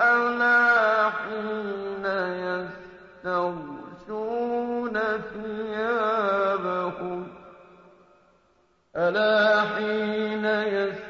[0.00, 2.06] ألا حين
[3.24, 4.96] يستغشون
[5.32, 7.28] ثيابهم
[8.96, 11.05] ألا حين يستغشون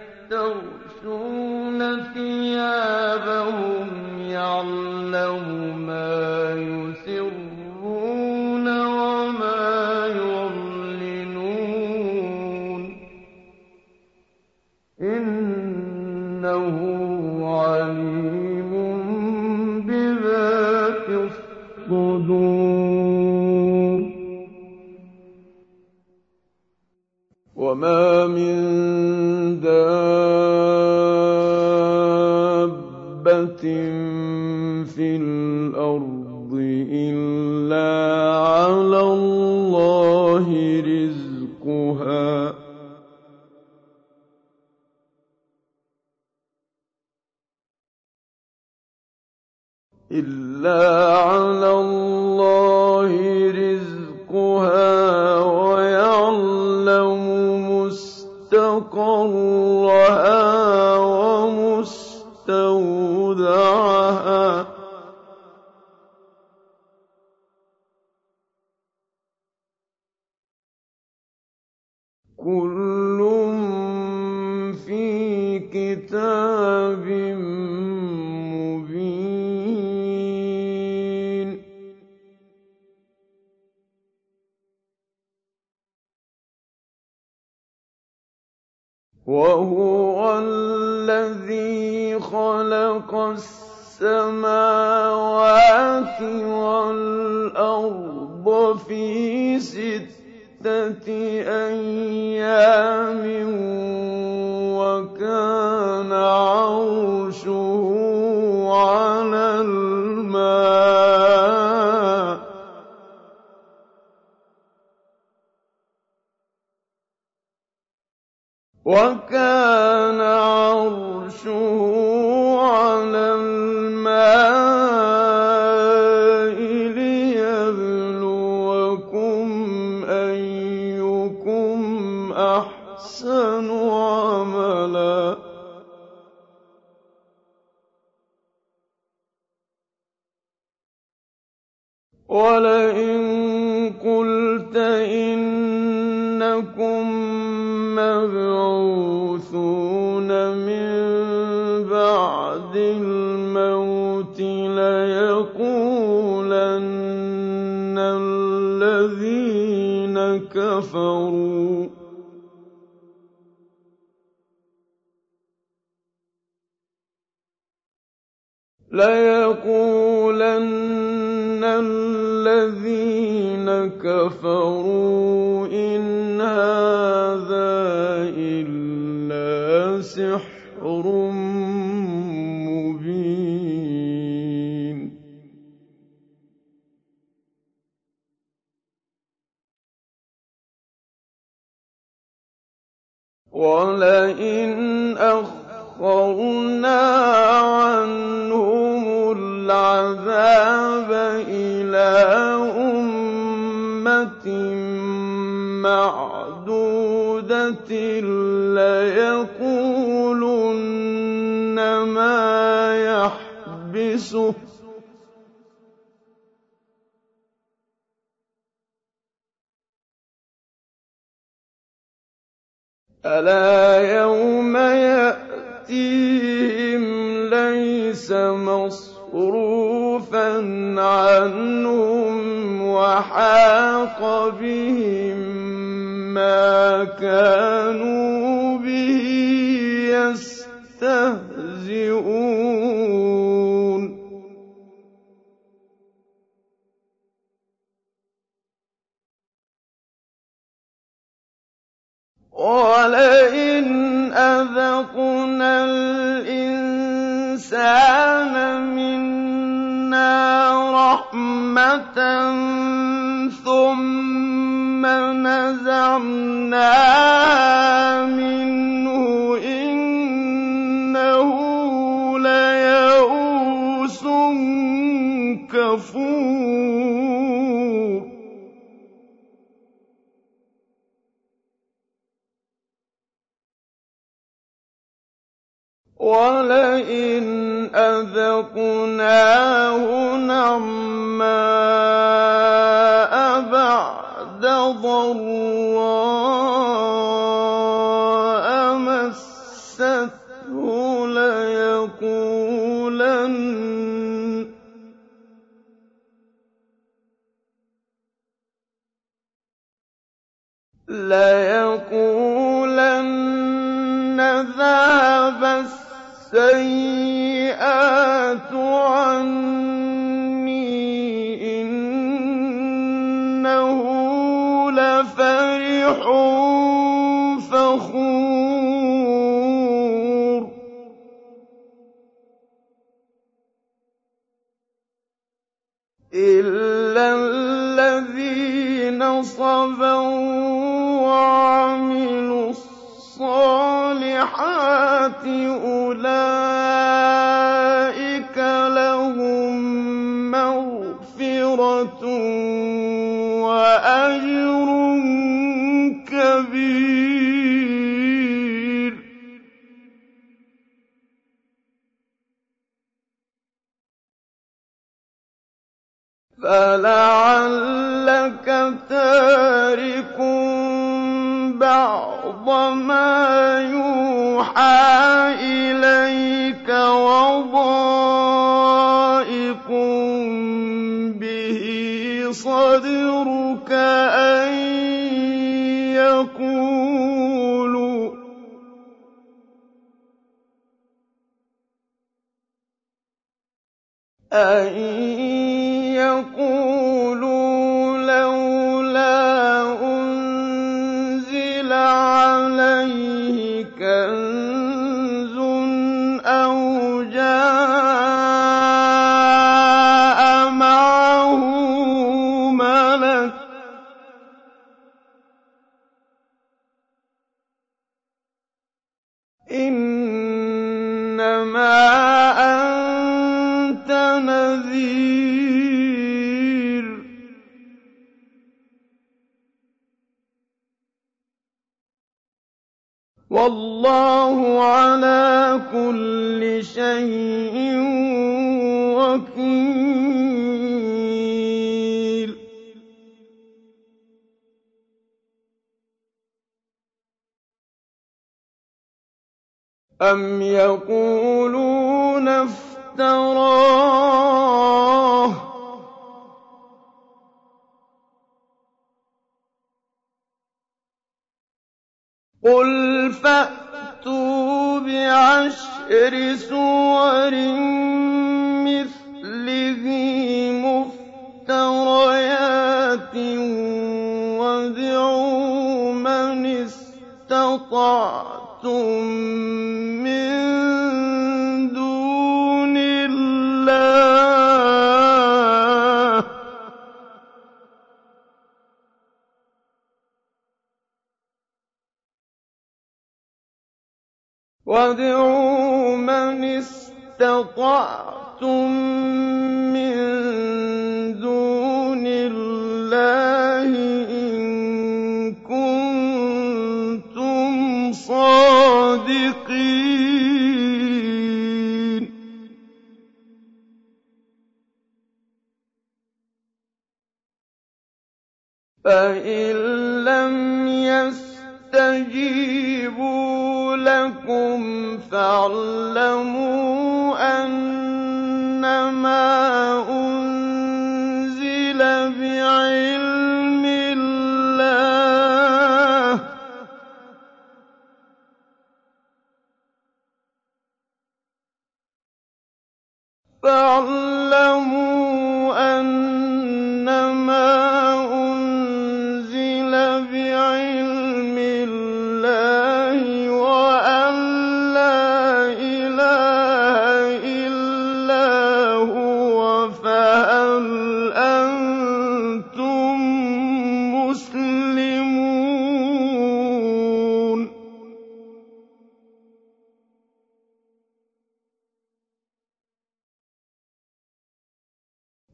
[193.56, 197.00] وَلَئِنْ أَخَّرْنَا
[197.56, 201.10] عَنْهُمُ الْعَذَابَ
[201.48, 202.12] إِلَىٰ
[202.76, 204.46] أُمَّةٍ
[205.88, 207.00] مَّعْدُودَةٍ
[208.76, 209.76] لَّيَقُولُنَّ
[212.12, 212.36] مَا
[213.08, 214.65] يَحْبِسُهُ ۗ
[223.26, 225.42] أَلَا يَوْمَ يَأْتِيهِمْ
[227.50, 228.32] لَيْسَ
[228.70, 229.66] مَصْرُوفًا
[231.00, 232.36] عَنْهُمْ
[232.88, 235.36] وَحَاقَ بِهِم
[236.34, 239.26] مَّا كَانُوا بِهِ
[241.02, 241.46] يَسْتَهْزِئُونَ.
[252.56, 256.94] وَلَئِنْ أَذَقْنَا الْإِنسَانَ
[258.96, 260.40] مِنَّا
[261.12, 262.18] رَحْمَةً
[263.60, 265.04] ثُمَّ
[265.46, 266.86] نَزَعْنَاهَا
[268.24, 269.20] مِنْهُ
[269.60, 271.50] إِنَّهُ
[272.38, 274.24] لَيَئُوسٌ
[275.68, 277.05] كَفُورٌ
[286.26, 287.46] وَلَئِنْ
[287.94, 289.26] أَذَقْنَاهُ
[290.36, 291.46] نَعْمَاءَ
[293.70, 294.62] بَعْدَ
[295.06, 295.46] ضَرَّاءَ
[298.98, 300.74] مَسَّتْهُ
[311.86, 312.40] لَيَقُولَنَّ
[314.78, 315.62] ذَهَبَ
[316.46, 317.82] السَّيِّئَاتُ
[318.74, 319.66] عَنِّي
[321.82, 322.80] إِنَّهُ
[324.90, 326.22] لَفَرِحٌ
[327.70, 328.36] فَخُورٌ.
[336.34, 342.72] إِلَّا الَّذِينَ صَبَرُوا وَعَمِلُوا
[343.36, 344.64] الصَّالِحَاتِ
[345.84, 346.58] أُولَٰئِكَ
[348.96, 349.76] لَهُم
[350.50, 352.22] مَّغْفِرَةٌ
[353.60, 354.88] وَأَجْرٌ
[356.32, 357.46] كَبِيرٌ.
[366.62, 367.88] فَلَعَلَّكَ
[369.08, 370.38] تَارِكٌ
[371.72, 376.88] بَعْضَ مَا يُوحَىٰ إِلَيْكَ
[377.28, 377.76] وَضَائِقٌ
[381.40, 381.80] بِهِ
[382.52, 384.72] صَدْرُكَ أَن
[386.16, 388.30] يَقُولُوا
[495.20, 497.06] إِن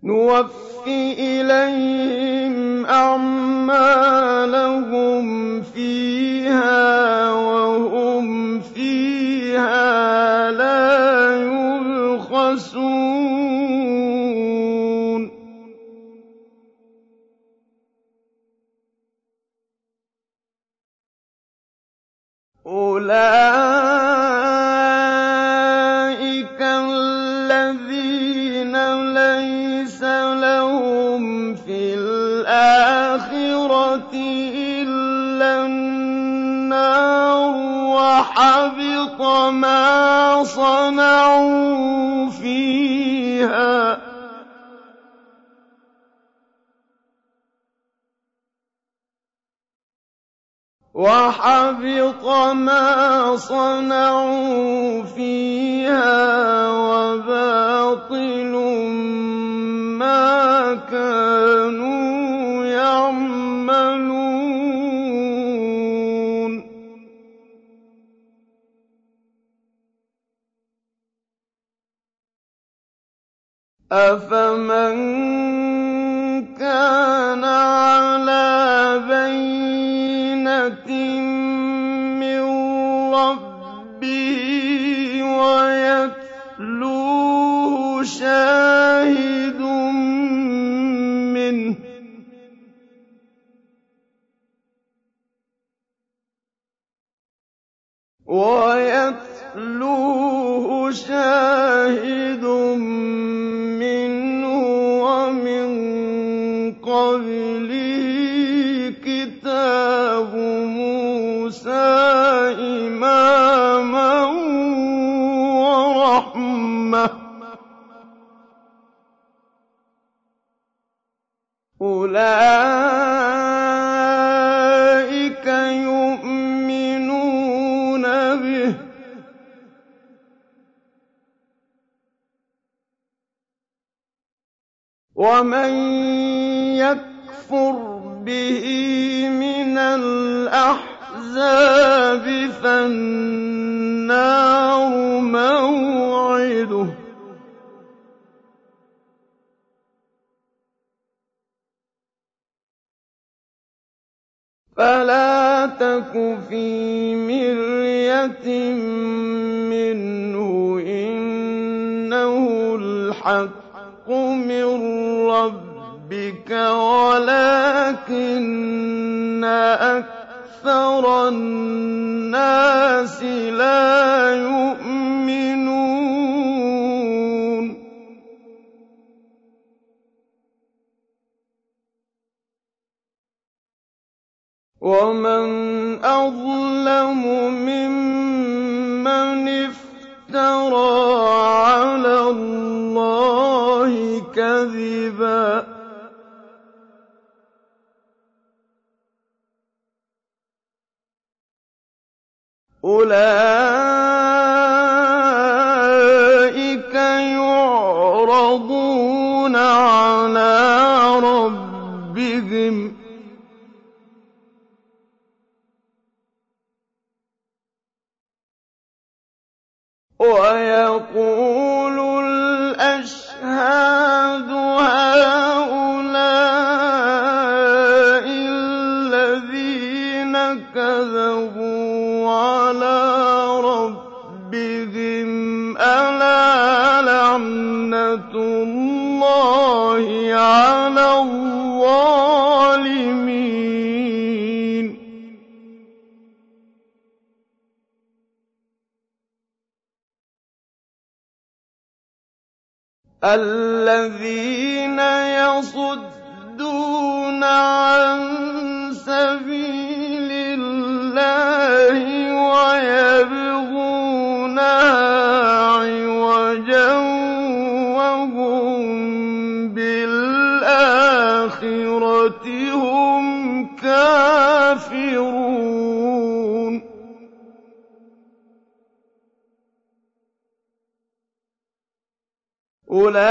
[0.03, 4.01] نُوَفِّ إِلَيْهِمْ أَعْمَالَهُمْ
[5.62, 12.81] فِيهَا وَهُمْ فِيهَا لَا يُبْخَسُونَ.
[22.65, 24.40] أُولَٰئِكَ
[38.22, 44.00] وَحَبِطَ مَا صَنَعُوا فِيهَا ۚ.
[50.94, 56.13] وَحَبِطَ مَا صَنَعُوا فِيهَا
[56.70, 58.54] وَبَاطِلٌ
[59.98, 64.40] مَّا كَانُوا يَعْمَلُونَ.
[73.91, 74.95] أَفَمَن
[76.55, 80.88] كَانَ عَلَىٰ بَيِّنَةٍ
[82.24, 82.41] مِّن
[83.12, 84.39] رَّبِّهِ
[86.07, 86.74] وَيَتْلُوهُ
[88.03, 89.60] شَاهِدٌ
[91.36, 91.77] مِّنْهُ ۚ
[98.25, 99.31] وَيَتْلُوهُ
[100.91, 102.43] شَاهِدٌ
[103.84, 104.48] مِّنْهُ
[105.03, 105.67] وَمِن
[106.79, 108.05] قَبْلِهِ
[109.03, 110.31] كِتَابُ
[110.79, 111.72] مُوسَىٰ
[112.60, 114.13] إِمَامًا
[115.60, 117.12] وَرَحْمَةً ۚ
[121.81, 123.21] أُولَٰئِكَ
[135.22, 135.74] وَمَن
[136.82, 137.75] يَكْفُرْ
[138.25, 138.66] بِهِ
[139.30, 139.78] مِنَ
[140.42, 141.46] الْأَحْزَابِ
[142.63, 144.10] فَالنَّارُ
[145.22, 146.94] مَوْعِدُهُ ۚ
[154.78, 156.13] فَلَا تَكُ
[156.50, 156.66] فِي
[157.16, 158.48] مِرْيَةٍ
[159.70, 160.50] مِّنْهُ
[160.80, 162.36] ۚ إِنَّهُ
[162.75, 164.10] الْحَقُّ
[164.50, 167.44] مِن رَّبِّكَ وَلَٰكِنَّ
[169.44, 175.72] أَكْثَرَ النَّاسِ لَا يُؤْمِنُونَ.
[184.82, 185.46] وَمَنْ
[186.06, 187.22] أَظْلَمُ
[187.70, 189.90] مِمَّنِ افْتَرَىٰ
[190.36, 193.94] عَلَى اللَّهِ
[194.36, 195.66] كَذِبًا ۚ.
[202.86, 204.40] أُولَٰئِكَ
[220.21, 221.97] وَيَقُولُ
[222.77, 223.69] الْأَشْهَادُ
[224.86, 225.45] هَٰؤُلَاءِ
[229.01, 230.36] الَّذِينَ
[230.75, 233.01] كَذَبُوا عَلَىٰ
[233.65, 235.29] رَبِّهِمْ
[235.73, 240.05] ۚ أَلَا لَعْنَةُ اللَّهِ
[240.38, 242.31] عَلَى الظَّالِمِينَ؟
[253.23, 254.99] الَّذِينَ
[255.69, 256.63] يَصُدُّونَ
[257.43, 258.17] عَن
[258.97, 262.01] سَبِيلِ اللَّهِ
[262.49, 263.62] وَيَبْغُونَهَا
[265.69, 266.93] عِوَجًا
[267.97, 268.73] وَهُم
[269.69, 270.81] بِالْآخِرَةِ
[272.73, 273.23] هُمْ
[273.75, 275.40] كَافِرُونَ.
[282.91, 283.21] أُولَٰئِكَ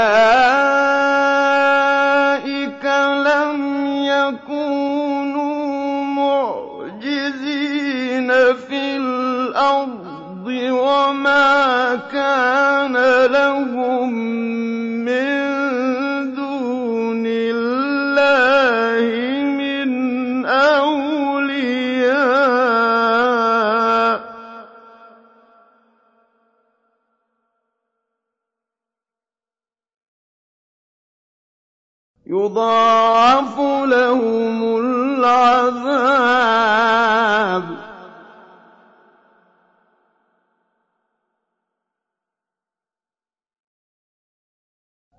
[3.29, 5.61] لَمْ يَكُونُوا
[7.01, 7.49] مُعْجِزِينَ
[8.53, 12.93] فِي الْأَرْضِ وَمَا كَانَ
[13.31, 14.11] لَهُم
[32.31, 36.03] يُضَاعَفُ لَهُمُ الْعَذَابُ
[37.63, 37.81] ۚ.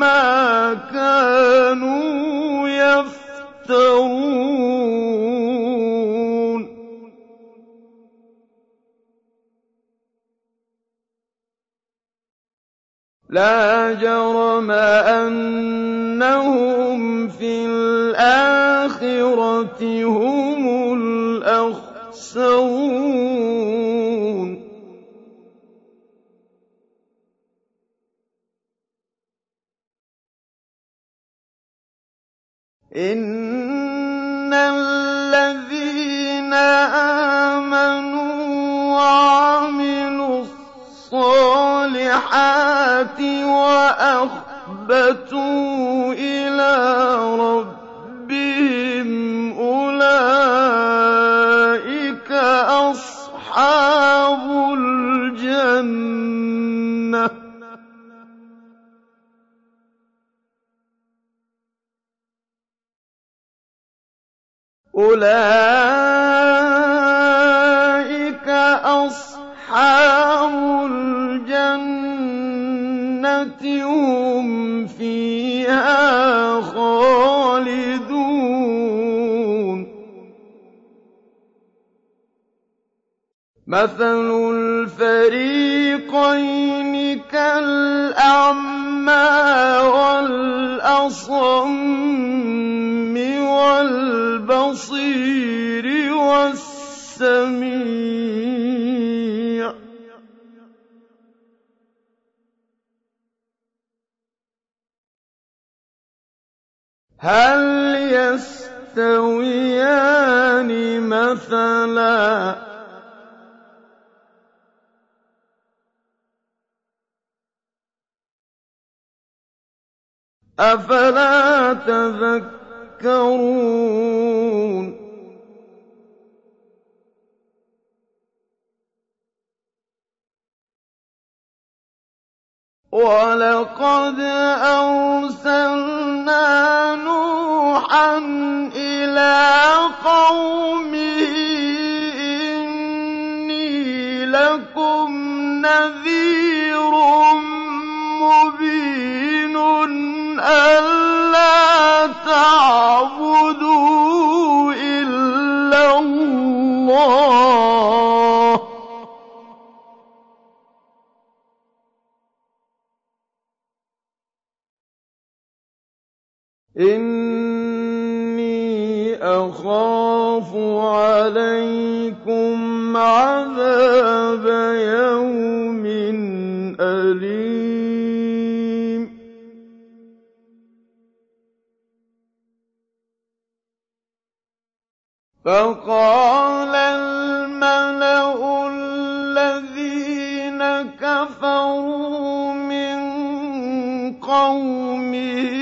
[0.00, 2.68] مَّا كَانُوا
[3.68, 4.71] يَفْتَرُونَ.
[13.32, 14.70] لَا جَرَمَ
[15.08, 18.84] أَنَّهُمْ فِي الْآخِرَةِ
[20.04, 20.64] هُمُ
[21.00, 22.12] الْأَخْسَرُونَ.
[32.96, 34.52] إِنَّ
[42.22, 43.20] الصَّالِحَاتِ
[43.66, 44.62] وَأَخْبَتُوا
[46.14, 46.76] إِلَىٰ
[47.40, 49.10] رَبِّهِمْ
[49.58, 50.12] أُولَٰئِكَ
[52.92, 54.44] أَصْحَابُ
[54.78, 56.06] الْجَنَّةِ
[57.28, 57.32] ۖ
[73.66, 77.92] هُمْ فِيهَا خَالِدُونَ.
[83.66, 85.72] مَثَلُ الْفَرِيقَيْنِ
[87.32, 88.68] كَالْأَعْمَىٰ
[89.94, 91.02] وَالْأَصَمِّ
[93.48, 95.06] وَالْبَصِيرِ
[96.14, 96.62] وَالسَّمِيعِ
[99.72, 99.74] ۚ.
[107.22, 107.62] هَلْ
[108.12, 109.00] يَسْتَوِيَانِ
[111.08, 112.56] مَثَلًا ۚ؟
[120.60, 123.02] أَفَلَا تَذَكَّرُونَ؟
[132.92, 134.20] وَلَقَدْ
[135.40, 136.44] أَرْسَلْنَا
[136.96, 138.18] نُوحًا
[138.76, 139.48] إِلَىٰ
[140.04, 141.24] قَوْمِهِ
[142.52, 143.66] إِنِّي
[144.26, 145.08] لَكُمْ
[145.64, 146.92] نَذِيرٌ
[148.20, 149.56] مُّبِينٌ
[150.40, 153.31] أَلَّا تَعْبُدُوا
[166.80, 168.44] إِنِّي
[169.20, 170.56] أَخَافُ
[170.96, 172.56] عَلَيْكُمْ
[172.96, 174.46] عَذَابَ
[174.96, 175.84] يَوْمٍ
[176.80, 177.92] أَلِيمٍ
[185.44, 188.32] فَقَالَ الْمَلَأُ
[188.72, 190.62] الَّذِينَ
[190.96, 192.96] كَفَرُوا مِن
[194.20, 195.61] قَوْمِهِ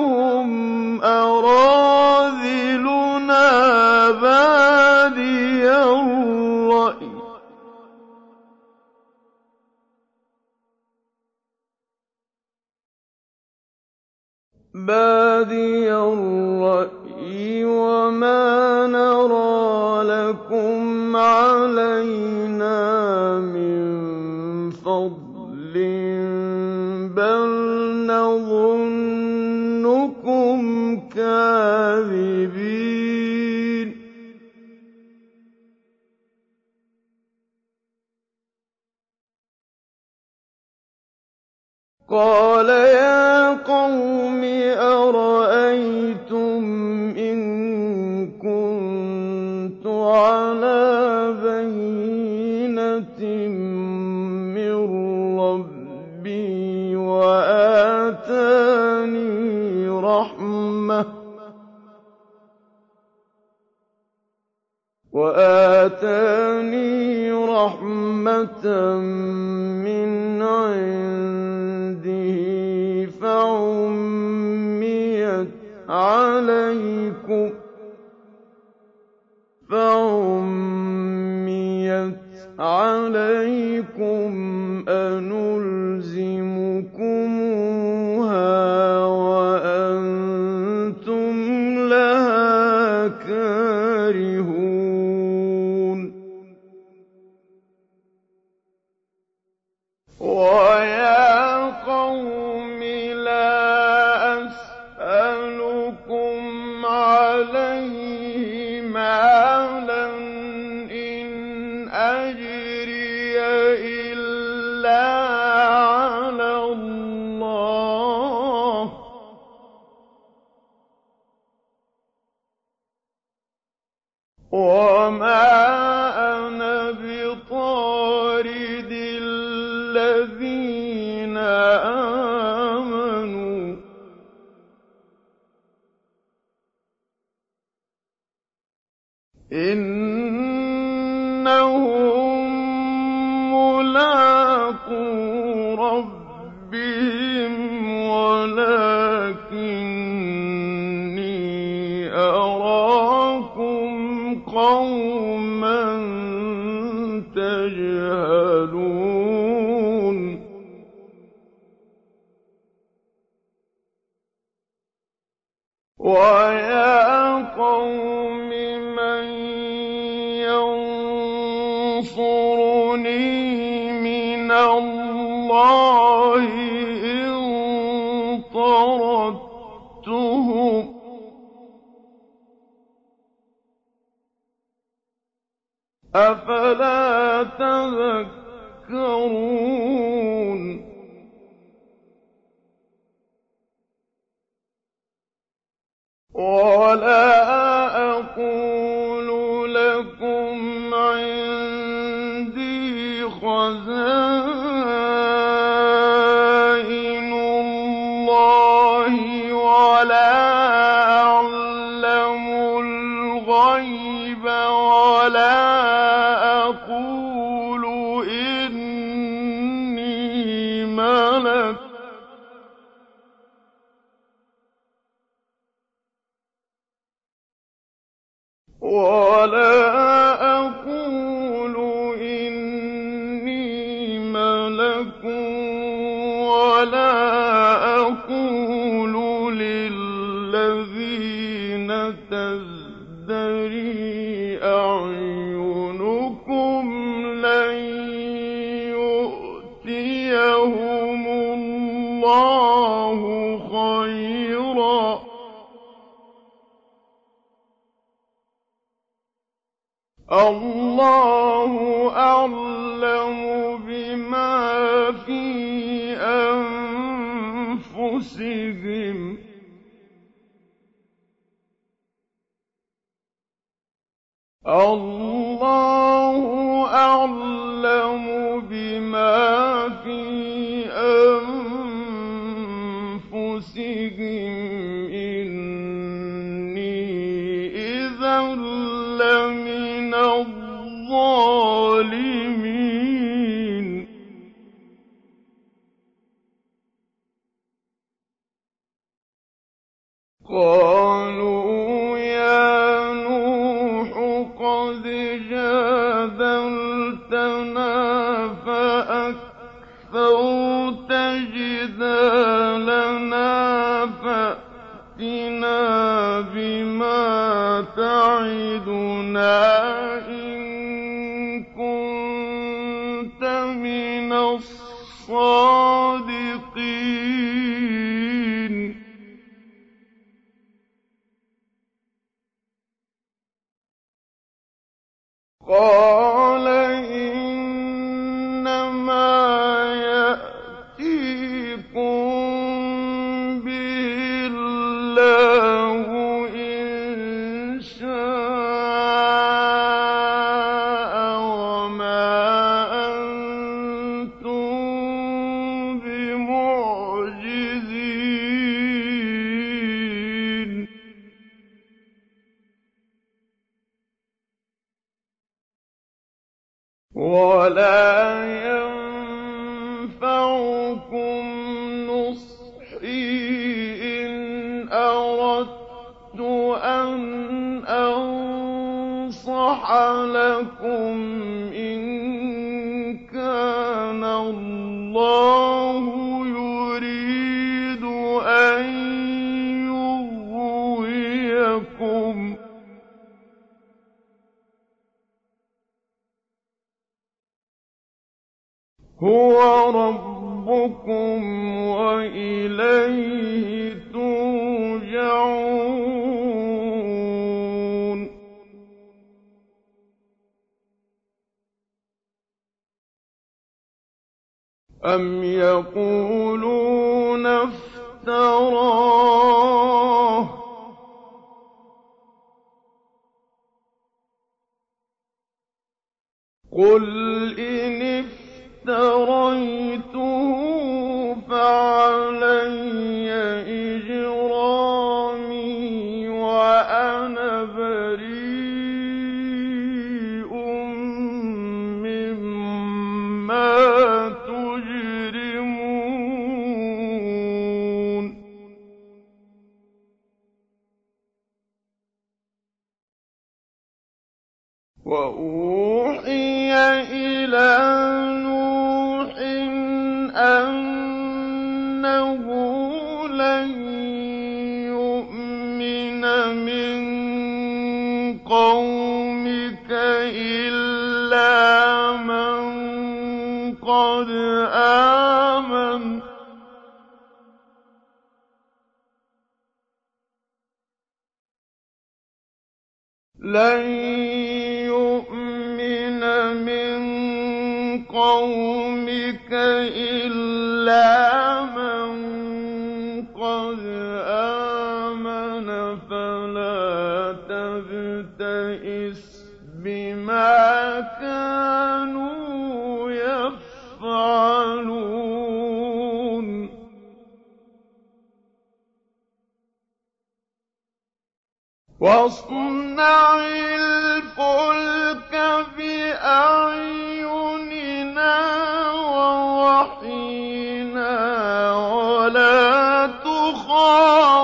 [0.00, 1.50] هُمْ أَرَاذِلُنَا
[4.10, 6.98] بَادِيَ الرَّأْيِ ۚ.
[17.66, 22.39] وَمَا نَرَىٰ لَكُمْ عَلَيْنَا
[31.14, 32.80] كَاذِبِينَ
[42.10, 44.44] قَالَ يَا قَوْمِ
[44.94, 46.62] أَرَأَيْتُمْ
[47.18, 47.38] إِن
[48.42, 51.09] كُنتُ عَلَىٰ
[65.20, 66.96] وَآتَانِي
[67.32, 68.66] رَحْمَةً
[69.86, 72.40] مِّنْ عِندِهِ
[73.20, 74.40] فَعُمِّيَتْ
[75.88, 77.50] عَلَيْكُمْ
[82.60, 84.59] أَنُلْزِمُكُمُوهَا
[139.52, 140.09] إِنَّهُم
[335.70, 336.09] قَالَ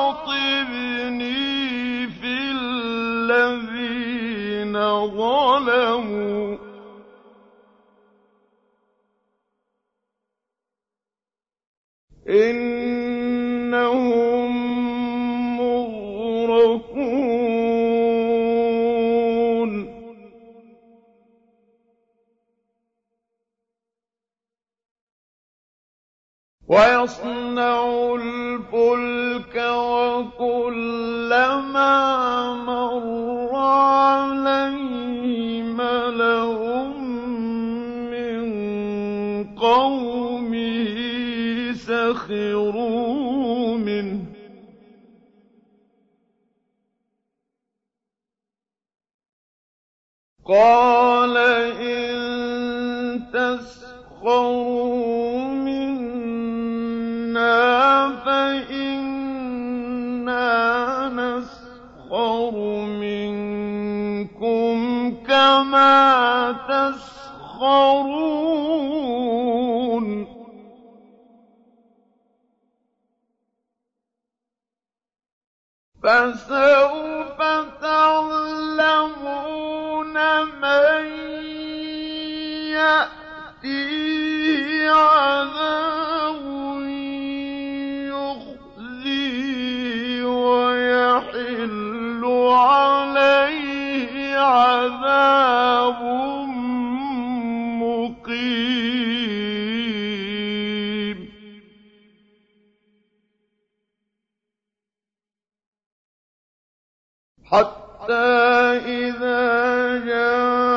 [0.07, 1.37] تُخَاطِبْنِي
[2.07, 3.95] فِي الَّذِينَ
[5.07, 6.59] ظَلَمُوا ۚ.
[12.29, 12.87] إِنَّهُم
[15.61, 17.07] مُّغْرَقُونَ.
[26.69, 29.26] وَيَصْنَعُ الْفُلْكَ
[42.27, 44.27] سَخِرُوا مِنْهُ ۚ
[50.47, 54.75] قَالَ إِن تَسْخَرُوا
[55.69, 56.47] مِنَّا
[58.27, 59.29] فَإِنَّا
[61.09, 62.55] نَسْخَرُ
[63.07, 64.77] مِنكُمْ
[65.27, 67.87] كَمَا تَسْخَرُونَ
[76.07, 77.39] فَسَوْفَ
[77.83, 80.15] تَعْلَمُونَ
[80.63, 81.05] مَن
[83.59, 86.45] يَأْتِيهِ عَذَابٌ
[88.87, 92.23] يُخْزِيهِ وَيَحِلُّ
[92.55, 96.26] عَلَيْهِ عَذَابٌ
[107.53, 109.41] حَتَّىٰ إِذَا
[110.07, 110.76] جَاءَ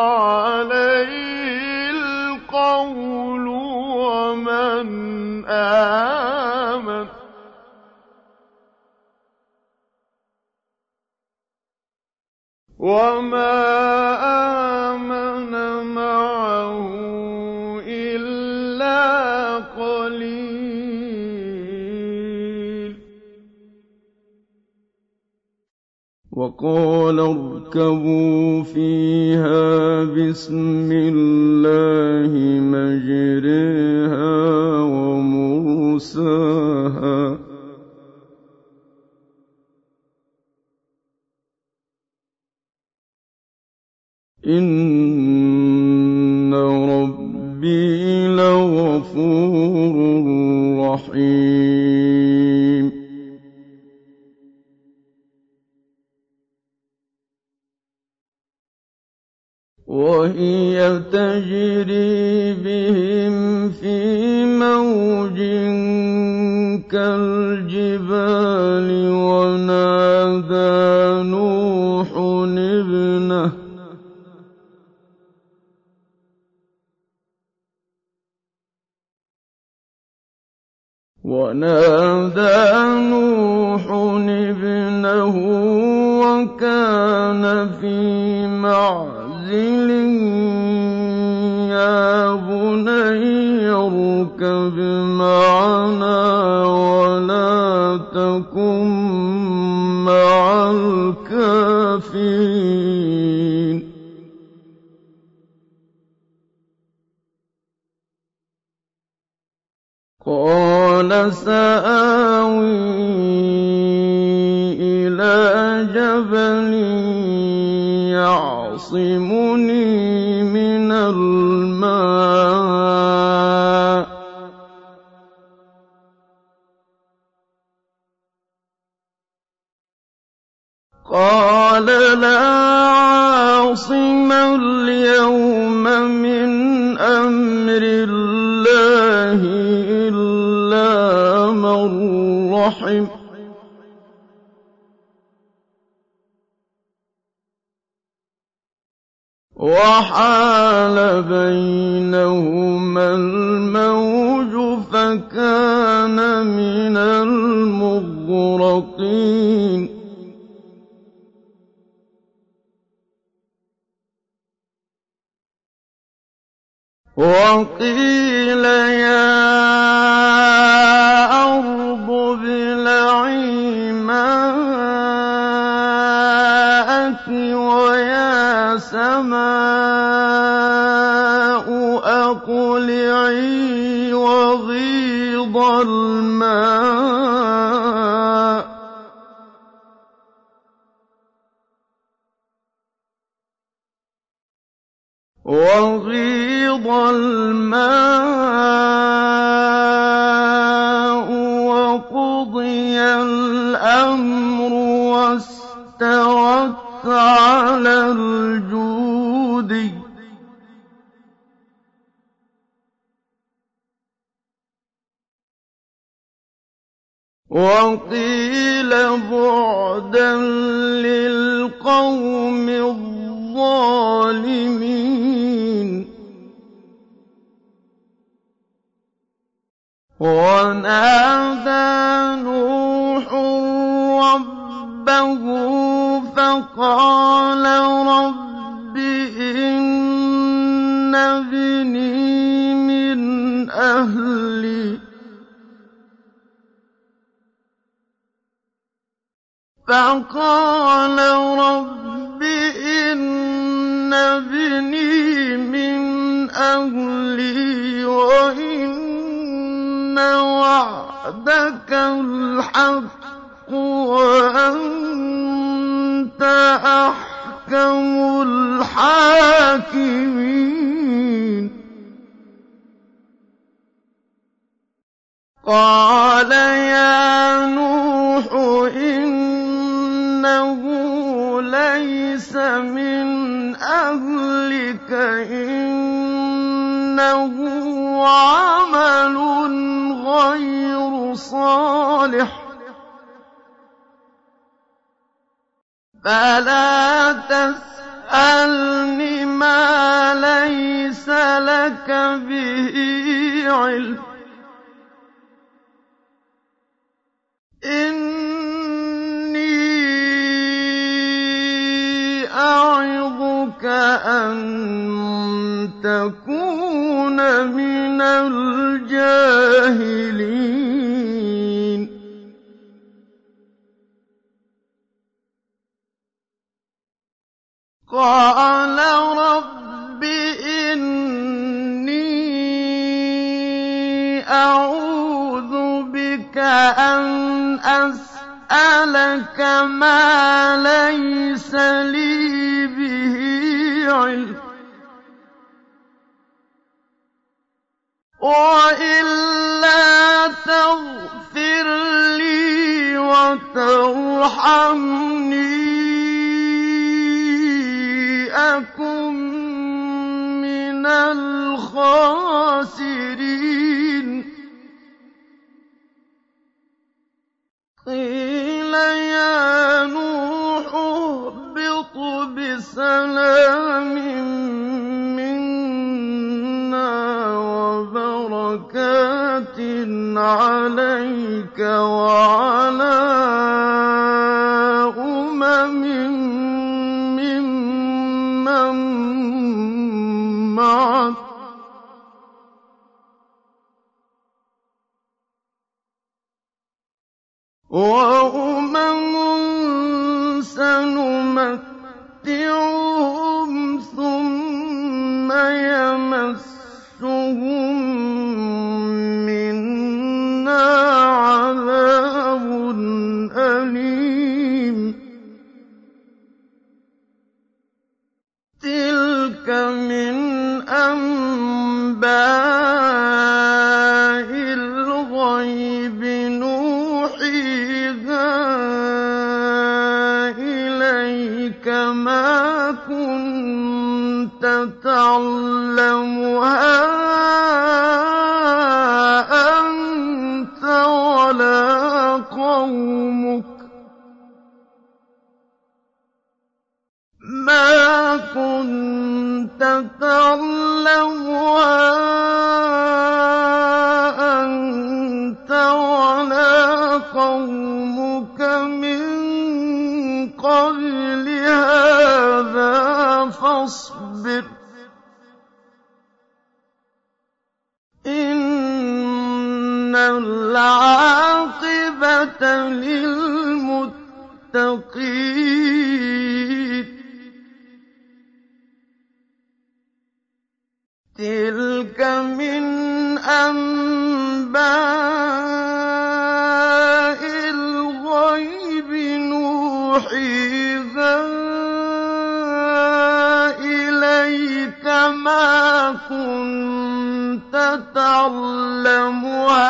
[0.00, 3.20] عَلَيْهِ الْقَوْلُ
[12.80, 13.79] وَمَا
[26.40, 32.32] وَقَالَ ارْكَبُوا فِيهَا بِسْمِ اللَّهِ
[32.72, 34.28] مَجْرَاهَا
[34.82, 36.16] وَمُرْسَاهَا
[37.36, 37.40] ۚ.
[44.46, 44.89] إِنَّ
[61.12, 63.34] تَجْرِي بِهِمْ
[63.70, 63.98] فِي
[64.44, 65.38] مَوْجٍ
[66.90, 68.88] كَالْجِبَالِ
[69.30, 72.10] وَنَادَىٰ نُوحٌ
[84.50, 85.36] ابْنَهُ
[86.22, 87.44] وَكَانَ
[87.80, 87.98] فِي
[88.46, 89.99] مَعْزِلٍ
[118.90, 122.39] يَعْصِمُنِي مِنَ الْمَاءِ ۚ.
[142.70, 143.10] رَّحِمَ ۚ
[149.56, 154.54] وَحَالَ بَيْنَهُمَا الْمَوْجُ
[154.92, 158.30] فَكَانَ مِنَ الْمُغْرَقِينَ.
[167.16, 168.64] وَقِيلَ
[169.04, 169.30] يَا
[171.44, 172.08] أَرْضُ
[172.40, 174.48] ابْلَعِي مَاءَكِ
[177.52, 179.40] وَيَا سَمَاءُ
[182.30, 183.60] أَقْلِعِي
[184.14, 186.80] وَغِيضَ الْمَاءُ
[205.30, 209.92] وَاسْتَوَتْ عَلَى الْجُودِيِّ ۖ
[217.50, 218.90] وَقِيلَ
[219.30, 220.36] بُعْدًا
[221.06, 224.00] لِّلْقَوْمِ الظَّالِمِينَ.
[230.20, 231.82] وَنَادَىٰ
[232.42, 233.26] نُوحٌ
[235.10, 237.64] رَّبَّهُ فَقَالَ
[238.06, 238.96] رَبِّ
[239.40, 242.76] إِنَّ ابْنِي
[255.56, 259.38] مِنْ أَهْلِي ۖ وَإِنَّ
[260.18, 263.19] وَعْدَكَ الْحَقُّ.
[263.72, 264.82] وَأَنتَ
[266.84, 268.02] أَحْكَمُ
[268.42, 269.80] الْحَاكِمِينَ.
[275.66, 278.46] قَالَ يَا نُوحُ
[278.96, 280.80] إِنَّهُ
[281.62, 283.26] لَيْسَ مِنْ
[283.76, 285.12] أَهْلِكَ ۖ
[285.52, 286.74] إِنَّهُ
[288.28, 289.36] عَمَلٌ
[290.26, 292.59] غَيْرُ صَالِحٍ ۖ.
[296.24, 302.08] فَلَا تَسْأَلْنِ مَا لَيْسَ لَكَ
[302.48, 302.94] بِهِ
[303.66, 304.18] عِلْمٌ ۖ.
[307.84, 308.30] إِنِّي
[312.52, 313.84] أَعِظُكَ
[314.24, 314.56] أَن
[316.04, 319.60] تَكُونَ مِنَ الْجَاهِلِينَ.
[328.12, 328.98] قَالَ
[329.38, 330.24] رَبِّ
[330.66, 331.30] إِنِّي
[334.50, 341.74] أَعُوذُ بِكَ أَنْ أَسْأَلَكَ مَا لَيْسَ
[342.10, 343.36] لِي بِهِ
[344.14, 344.56] علم.
[348.40, 350.02] وإلا
[350.66, 351.86] تغفر
[352.36, 354.30] لي وترحمني.
[358.50, 359.34] أكن
[360.62, 362.70] من الخاسرين
[368.06, 372.16] قيل يا نوح اهبط
[372.56, 374.14] بسلام
[375.36, 377.12] منا
[377.58, 379.20] وبركات
[380.36, 383.20] عليك وعلى
[385.18, 386.04] أمم
[391.00, 391.34] معك
[397.90, 399.34] وأمم
[400.62, 401.90] سنمتعهم
[404.16, 406.90] ثم يمسهم
[409.46, 410.84] منا
[411.46, 412.66] عذاب
[413.56, 414.98] أليم.
[418.82, 420.49] تلك من
[421.00, 422.30] أنباء
[424.50, 426.24] الغيب
[426.60, 428.10] نوحيها
[430.58, 431.88] إليك
[432.24, 434.64] ما كنت
[435.04, 435.89] تعلمها
[475.80, 477.20] للمتقين
[481.38, 482.20] تلك
[482.58, 482.84] من
[483.38, 484.80] أنباء
[487.70, 489.10] الغيب
[489.50, 491.36] نوحيها
[493.80, 495.04] إليك
[495.44, 497.74] ما كنت
[498.14, 499.80] تعلمها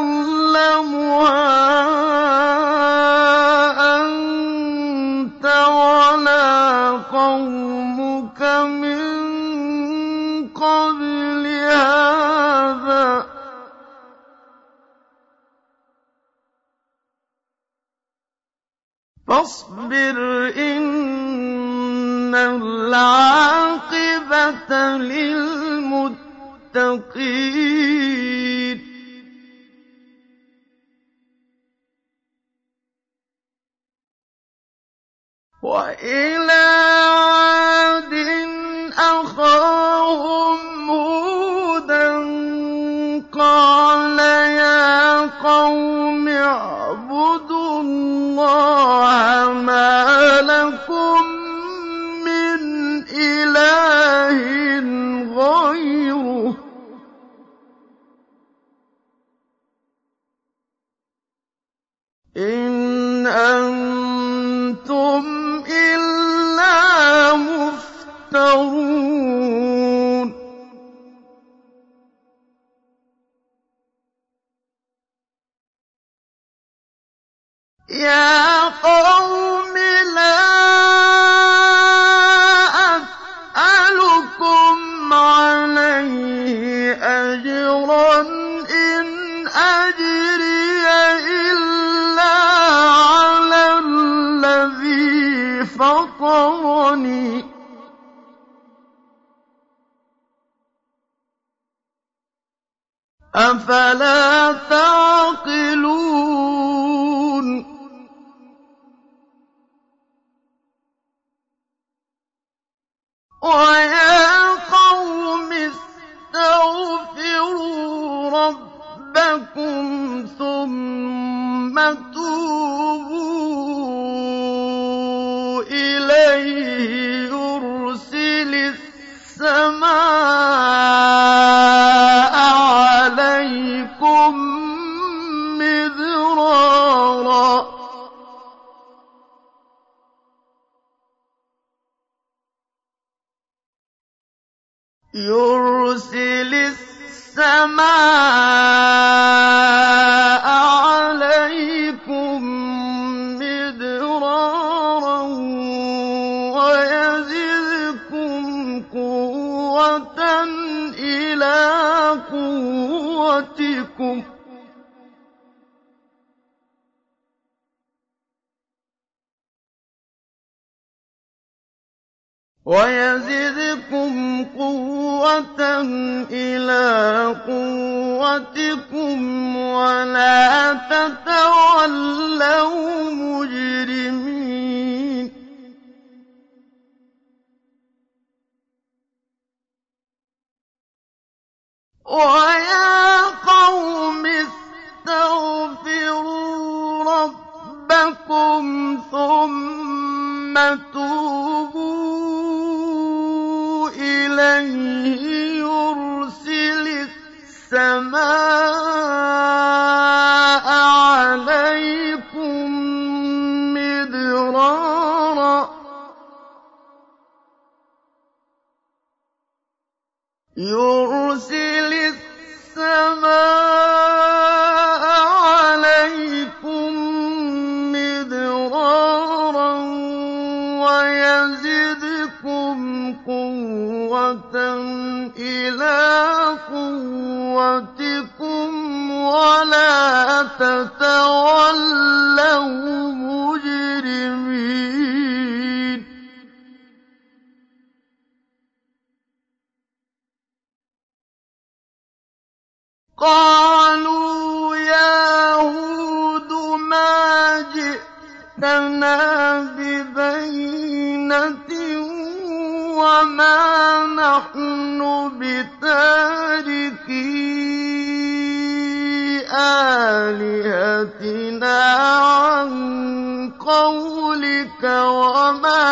[0.00, 1.40] تعلمها
[3.96, 9.00] أنت ولا قومك من
[10.48, 13.26] قبل هذا
[19.28, 20.16] فاصبر
[20.56, 23.80] إن العاقبة
[24.96, 26.10] للمتقين
[36.02, 37.19] وإلى
[95.64, 97.44] فطرني
[103.34, 106.00] أفلا تعقلون؟
[113.42, 115.52] ويا قوم
[116.32, 116.90] استغفروا
[118.30, 119.84] ربكم
[120.38, 121.76] ثم
[122.14, 122.80] توبوا.
[127.30, 129.90] يرسل السماء
[132.70, 134.32] عليكم
[135.58, 137.00] مدرارا.
[145.14, 147.00] يرسل السماء
[163.40, 164.24] قُوَّتِكُمْ
[172.64, 175.80] وَيَزِدْكُمْ قُوَّةً
[176.30, 179.16] إِلَىٰ قُوَّتِكُمْ
[179.56, 181.80] وَلَا تَتَوَلَّوْا
[183.10, 184.30] مُجْرِمِينَ.
[192.10, 194.26] وَيَا قَوْمِ
[195.06, 195.94] اسْتَغْفِرُوا
[197.14, 198.62] رَبَّكُمْ
[199.10, 200.54] ثُمَّ
[200.92, 201.90] تُوبُوا
[203.94, 205.22] إِلَيْهِ
[205.62, 206.86] يُرْسِلِ
[207.70, 208.26] السَّمَاءَ
[211.14, 212.66] عَلَيْكُم
[213.74, 214.99] مِّدْرَارًا
[231.80, 232.78] وَيَزِدْكُمْ
[233.26, 234.56] قُوَّةً
[235.38, 238.00] إِلَىٰ قُوَّتِكُمْ
[239.10, 241.80] وَلَا تَتَوَلَّوْا
[243.32, 244.99] مُجْرِمِينَ.
[253.20, 259.16] قَالُوا يَا هُودُ مَا جِئْتَنَا
[259.76, 261.20] بِبَيِّنَةٍ
[262.96, 265.00] وَمَا نَحْنُ
[265.36, 266.00] بِتَارِكِي
[270.32, 271.80] آلِهَتِنَا
[272.16, 272.72] عَن
[273.60, 275.84] قَوْلِكَ وَمَا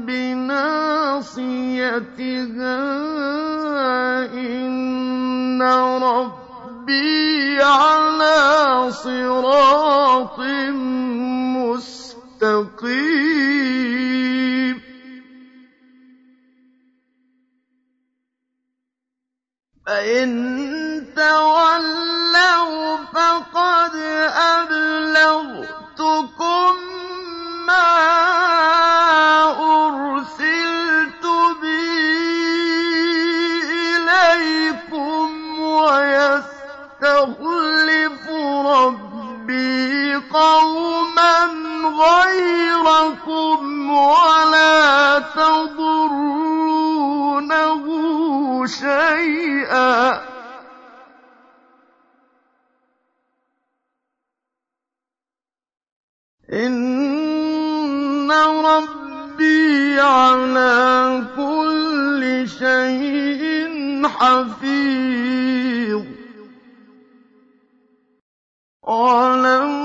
[0.07, 1.19] بِنَاصِيَتِهَا
[4.27, 5.63] ۚ إِنَّ
[6.03, 10.39] رَبِّي عَلَىٰ صِرَاطٍ
[11.59, 12.68] مُّسْتَقِيمٍ
[19.89, 20.29] فَإِن
[21.17, 23.95] تَوَلَّوْا فَقَدْ
[24.61, 25.93] أَبْلَغْتُكُم
[27.67, 27.93] مَّا
[29.49, 31.25] أُرْسِلْتُ
[31.63, 31.89] بِهِ
[33.97, 37.05] إِلَيْكُمْ ۖ وَيَسْتَخْلِفُ
[38.67, 41.39] رَبِّي قَوْمًا
[42.05, 43.61] غَيْرَكُمْ
[43.91, 46.48] وَلَا تَضُرُّونَهُ
[48.69, 50.21] شَيْئًا ۚ.
[56.53, 63.43] إِنَّ رَبِّي عَلَىٰ كُلِّ شَيْءٍ
[64.09, 66.05] حَفِيظٌ.
[68.83, 69.81] وَلَمَّا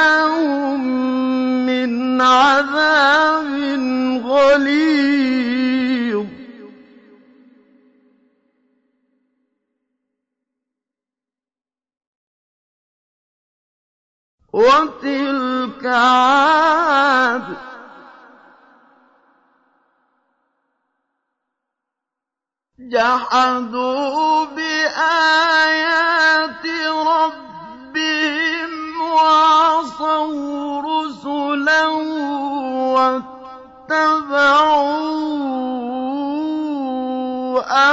[1.66, 3.52] مِّنْ عَذَابٍ
[4.24, 5.97] غَلِيظٍ.
[14.58, 17.58] وَتِلْكَ عَادٌ ۖ.
[22.80, 25.46] جَحَدُوا بِآيَاتِ
[27.14, 31.94] رَبِّهِمْ وَعَصَوْا رُسُلَهُ
[32.98, 34.18] وَاتَّبَعُوا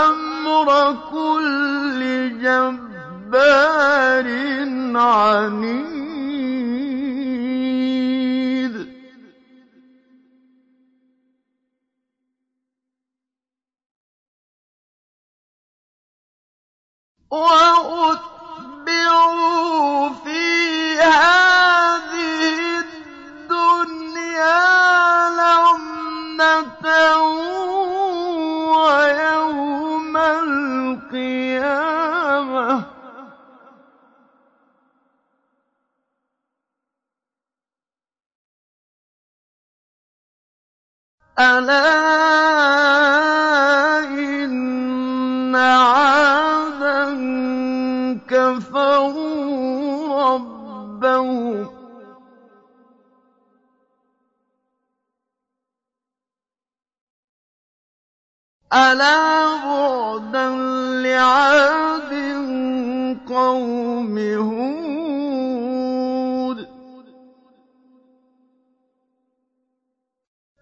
[0.07, 0.69] أَمْرَ
[1.13, 2.01] كُلِّ
[2.43, 4.27] جَبَّارٍ
[4.97, 6.04] عَنِيدٍ.
[17.35, 18.95] وَأُتْبِعُوا
[20.25, 20.45] فِي
[21.03, 22.79] هَٰذِهِ
[23.35, 24.61] الدُّنْيَا
[25.41, 26.87] لَعْنَةً
[28.79, 31.51] وَيَوْمَ الْقِيَامَةِ
[32.81, 32.85] ۗ.
[41.39, 41.85] أَلَا
[44.05, 44.84] إِنَّ
[45.57, 47.05] عَادًا
[48.29, 49.85] كَفَرُوا
[50.35, 51.69] رَبَّهُمْ ۗ
[58.75, 60.49] أَلَا بُعْدًا
[61.03, 62.13] لِّعَادٍ
[63.29, 65.04] قَوْمِ هُودٍ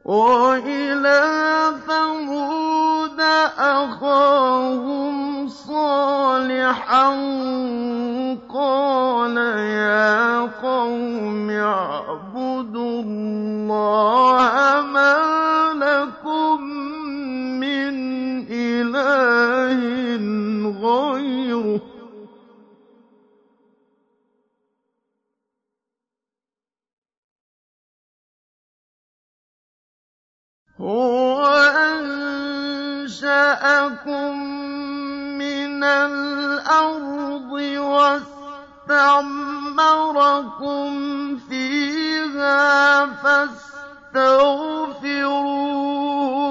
[0.05, 1.22] وَإِلَىٰ
[1.86, 3.20] ثَمُودَ
[3.59, 7.07] أَخَاهُمْ صَالِحًا
[8.34, 14.53] ۗ قَالَ يَا قَوْمِ اعْبُدُوا اللَّهَ
[14.90, 15.18] مَا
[15.78, 16.62] لَكُم
[17.62, 17.94] مِّنْ
[18.50, 19.78] إِلَٰهٍ
[20.82, 21.91] غَيْرُهُ ۖ
[30.83, 31.47] هُوَ
[31.95, 33.12] أَنشَأَكُم
[35.39, 39.30] مِّنَ الْأَرْضِ وَاسْتَعْمَرَكُمْ
[41.49, 44.61] فِيهَا فَاسْتَغْفِرُوهُ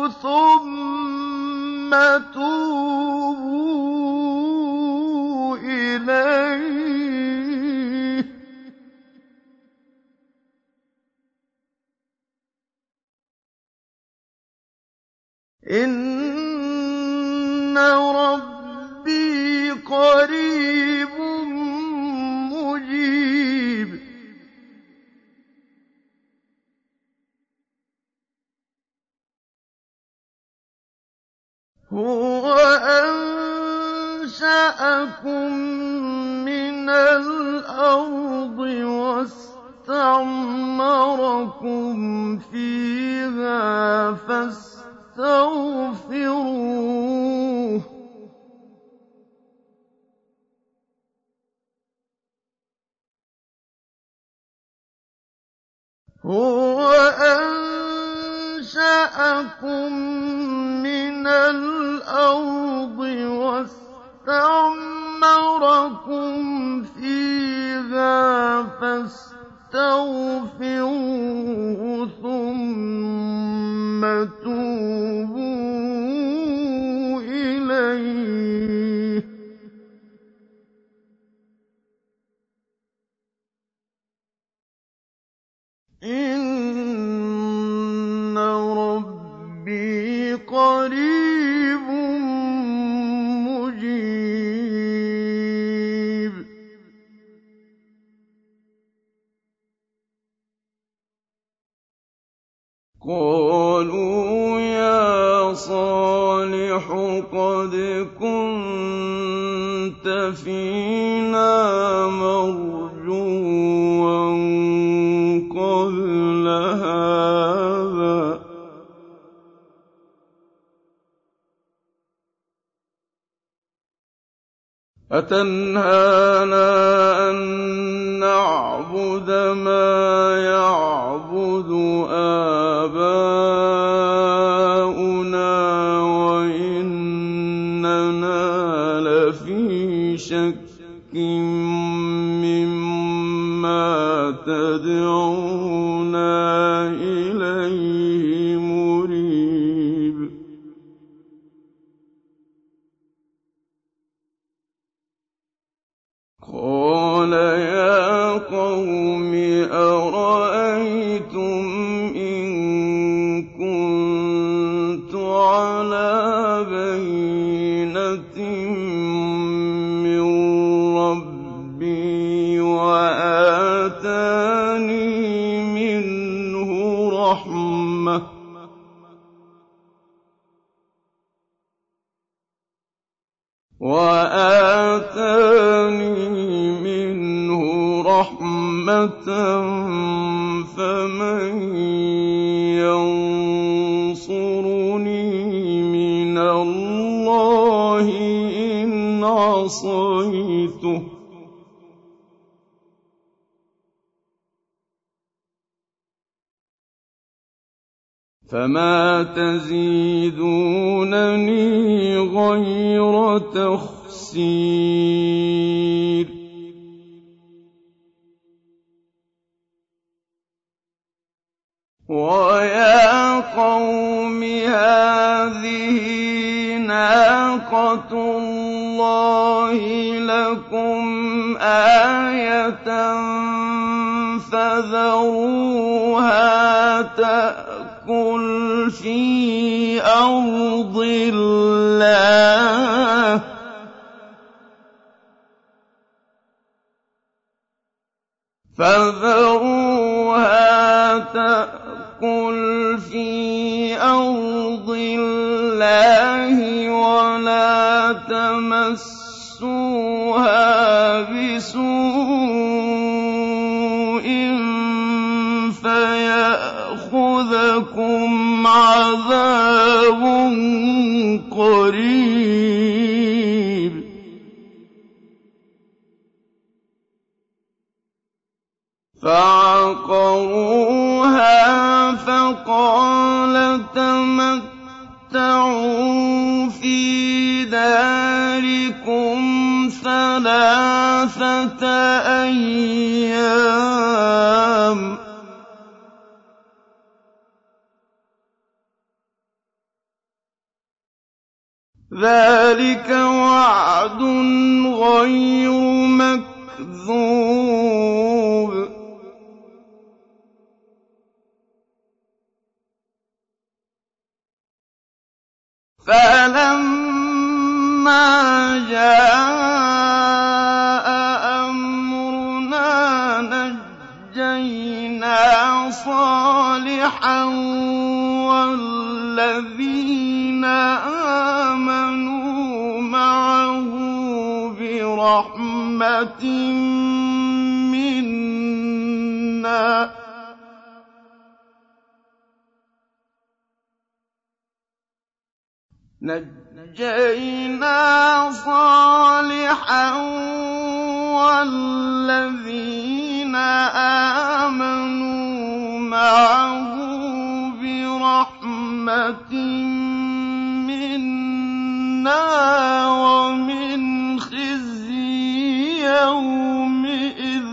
[0.09, 1.91] ثُمَّ
[2.33, 3.97] تُوبُوا
[5.57, 6.80] إِلَيْهِ ۚ.
[15.69, 17.21] إِنَّ
[18.17, 21.15] رَبِّي قَرِيبٌ
[22.49, 24.01] مُّجِيبٌ
[31.93, 32.53] هُوَ
[32.97, 34.31] أَنشَأَكُم
[36.45, 38.59] مِّنَ الْأَرْضِ
[38.97, 40.29] وَاسْتَعْمَرَكُمْ
[42.39, 44.80] فِيهَا فَاسْتَغْفِرُوهُ
[56.25, 56.91] هُوَ
[57.37, 58.73] أَنشَأَكُم
[60.83, 62.99] مِّنَ الْأَرْضِ
[63.37, 64.43] وَاسْتَعْمَرَكُمْ
[66.83, 69.40] فِيهَا فَاسْتَغْفِرُوهُ.
[69.73, 71.01] وَاسْتَغْفِرُوهُ
[72.21, 74.01] ثُمَّ
[74.43, 75.61] تُوبُوا
[77.21, 78.41] إِلَيْهِ
[79.21, 79.23] ۚ.
[86.03, 87.17] إِنَّ
[88.77, 91.40] رَبِّي قَرِيبٌ
[103.07, 106.85] قالوا يا صالح
[107.33, 110.05] قد كنت
[110.43, 112.81] فينا مرجوا
[115.49, 118.39] قبل هذا.
[125.11, 126.69] أتنهانا
[127.29, 131.71] أن نعبد ما يعبد
[132.81, 133.21] آباؤنا
[136.25, 137.41] وإننا
[139.01, 140.55] لفي شك
[142.43, 143.91] مما
[144.45, 145.70] تدعونا
[185.11, 187.61] وآتاني منه
[188.01, 189.27] رحمة
[190.77, 191.73] فمن
[193.91, 194.71] ينصرني
[195.83, 198.07] من الله
[198.83, 201.01] إن عصيته.
[208.51, 210.51] فما تزيدونني
[212.17, 213.37] غير
[214.31, 216.27] تخسير
[222.09, 225.97] ويا قوم هذه
[226.77, 229.79] ناقة الله
[230.19, 232.87] لكم آية
[234.51, 235.41] فذروها
[237.01, 242.41] تأكل في أرض الله.
[248.77, 250.51] فذروها
[251.17, 259.51] تأكل في أرض الله ولا تمسوها
[261.21, 261.81] بسوء
[265.83, 267.07] فيأخذكم
[268.67, 270.21] عذاب
[271.51, 273.10] قريب.
[279.21, 280.71] فعقروها
[282.15, 283.81] فقال
[285.31, 285.89] تمتعوا
[286.69, 289.39] في داركم
[290.03, 291.85] ثلاثة
[292.43, 293.81] أيام.
[302.21, 304.21] ذلك وعد
[304.85, 305.71] غير
[306.07, 307.31] مكذوب.
[316.07, 317.51] فلما
[318.89, 321.07] جاء
[321.69, 322.91] أمرنا
[324.31, 325.37] نجينا
[326.05, 327.43] صالحا
[328.49, 330.65] والذين
[331.75, 333.91] آمنوا معه
[334.79, 336.43] برحمة
[339.61, 340.09] منا
[346.21, 350.13] نجينا صالحا
[351.33, 353.55] والذين
[354.75, 356.93] آمنوا معه
[357.81, 359.53] برحمة
[360.85, 362.45] منا
[363.07, 367.67] ومن خزي يومئذ.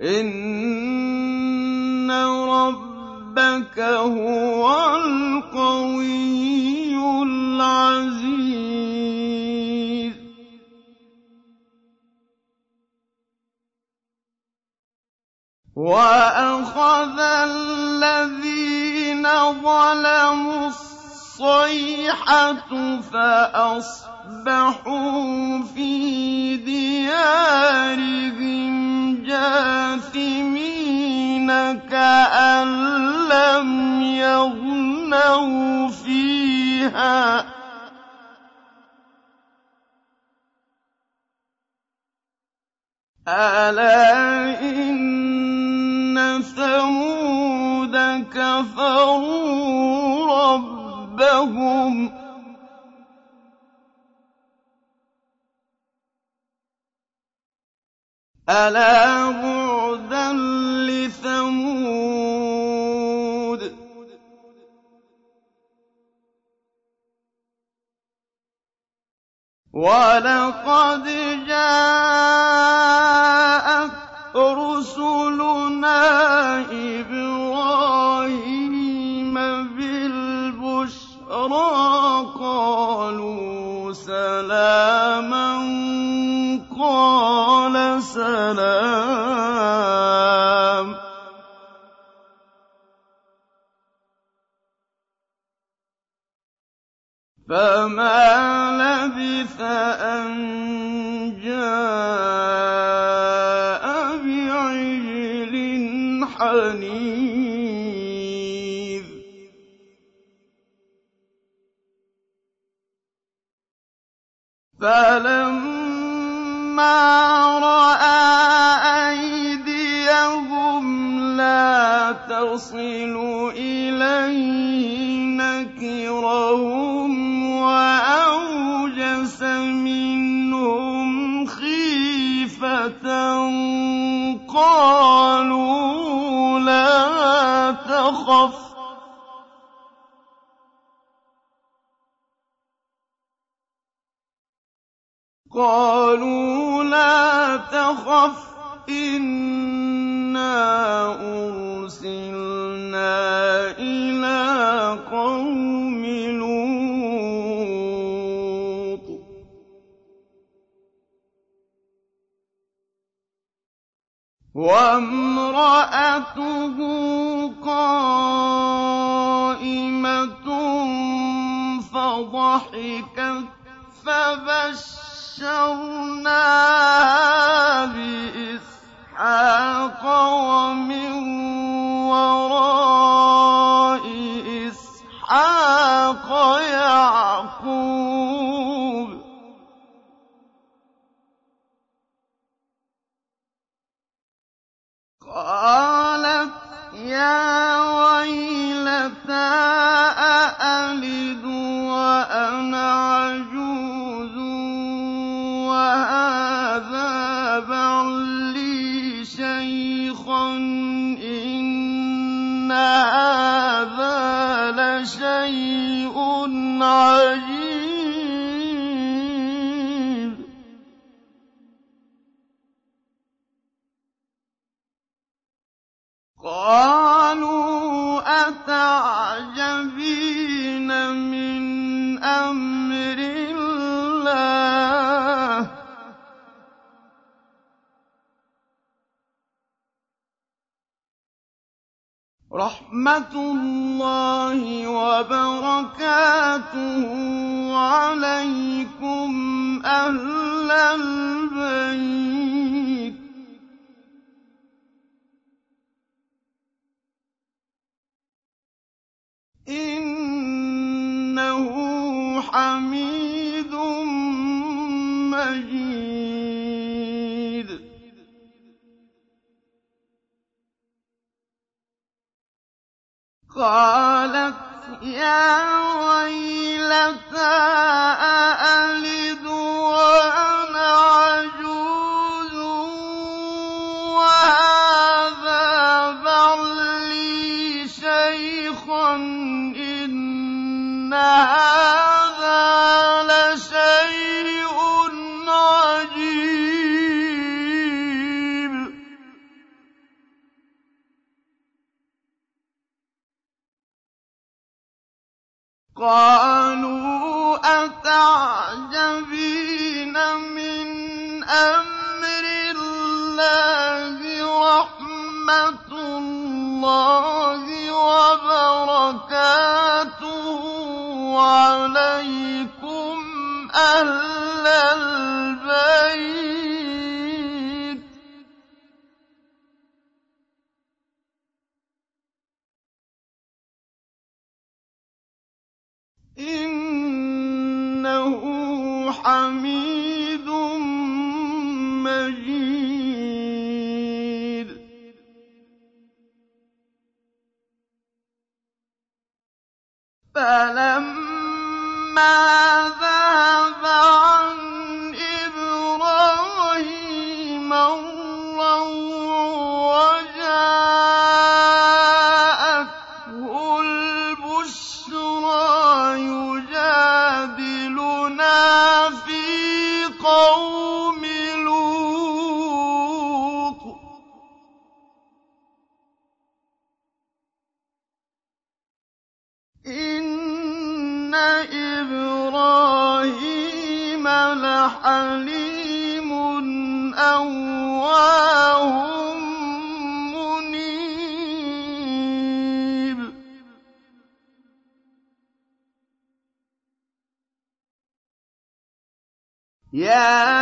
[0.00, 0.38] إن
[3.38, 8.38] ربك هو القوي العزيز.
[15.76, 19.22] وأخذ الذين
[19.62, 22.52] ظلموا الصيحة
[23.00, 24.02] فأصبحوا
[25.74, 26.57] في
[43.28, 47.96] ألا إن ثمود
[48.34, 49.76] كفروا
[50.54, 52.12] ربهم
[58.48, 60.32] ألا بعدا
[60.88, 62.17] لثمود
[69.78, 71.06] ولقد
[71.46, 72.68] جاءت
[74.36, 76.00] رسلنا
[76.98, 78.04] إبراهيم
[79.76, 80.98] بالبشرى
[82.40, 85.48] قالوا سلاما
[86.80, 89.27] قال سلام
[97.48, 100.28] فما لبث أن
[101.44, 102.68] جاء
[104.24, 105.54] بعجل
[106.36, 107.38] حنيذ
[114.80, 115.98] فلما
[117.58, 118.28] رأى
[119.08, 120.84] أيديهم
[121.36, 123.16] لا تصل
[123.56, 127.27] إليه نكرهم
[134.54, 138.68] قالوا لا تخف.
[145.54, 148.48] قالوا لا تخف.
[148.88, 150.48] إنا
[151.84, 153.18] أرسلنا
[153.78, 156.97] إلى قوم لوط
[164.58, 166.28] وامرأته
[167.66, 168.88] قائمة
[171.94, 173.44] فضحكت
[176.08, 177.84] فبشرناها
[179.14, 180.02] بإسحاق
[180.34, 181.12] ومن
[182.10, 184.04] وراء
[184.66, 186.28] إسحاق
[186.72, 188.07] يعقوب
[195.38, 196.50] قالت
[196.94, 199.48] يا ويلتى
[200.18, 204.36] أألد وأنا عجوز
[205.68, 207.08] وهذا
[207.58, 210.48] بعلي شيخا
[211.22, 214.18] إن هذا
[214.76, 216.18] لشيء
[216.82, 217.57] عجيب.
[242.88, 246.08] رحمة الله وبركاته
[247.76, 249.30] عليكم
[249.84, 252.08] أهل البيت.
[259.68, 260.80] إِنَّهُ
[262.40, 263.17] حَمِيدٌ
[273.58, 274.54] قَالَتْ
[275.02, 275.78] يَا
[276.08, 277.58] وَيْلَتَىٰ
[278.22, 282.54] أَأَلِدُ وَأَنَا عَجُوزٌ
[284.14, 285.66] وَهَٰذَا
[286.10, 289.14] بَعْلِي شَيْخًا
[289.76, 291.97] إِنَّ هَٰذَا
[306.00, 309.26] قَالُوا أَتَعْجَبِينَ
[310.54, 310.86] مِنْ
[311.44, 319.34] أَمْرِ اللَّهِ ۖ رَحْمَتُ اللَّهِ وَبَرَكَاتُهُ
[321.40, 323.16] عَلَيْكُمْ
[323.74, 326.57] أَهْلَ الْبَيْتِ
[336.40, 338.32] إِنَّهُ
[339.12, 340.48] حَمِيدٌ
[342.06, 342.78] مَّجِيدٌ.
[350.34, 351.58] فَلَمَّا
[353.02, 354.56] ذَهَبَ عَنْ
[355.42, 356.52] إِبْرَاهِيمَ
[357.72, 359.32] الرَّوْعُ
[359.90, 361.17] وَجَاءَ
[384.88, 386.32] حليم
[387.14, 388.84] أواه
[390.34, 391.18] منيب.
[399.92, 400.57] يا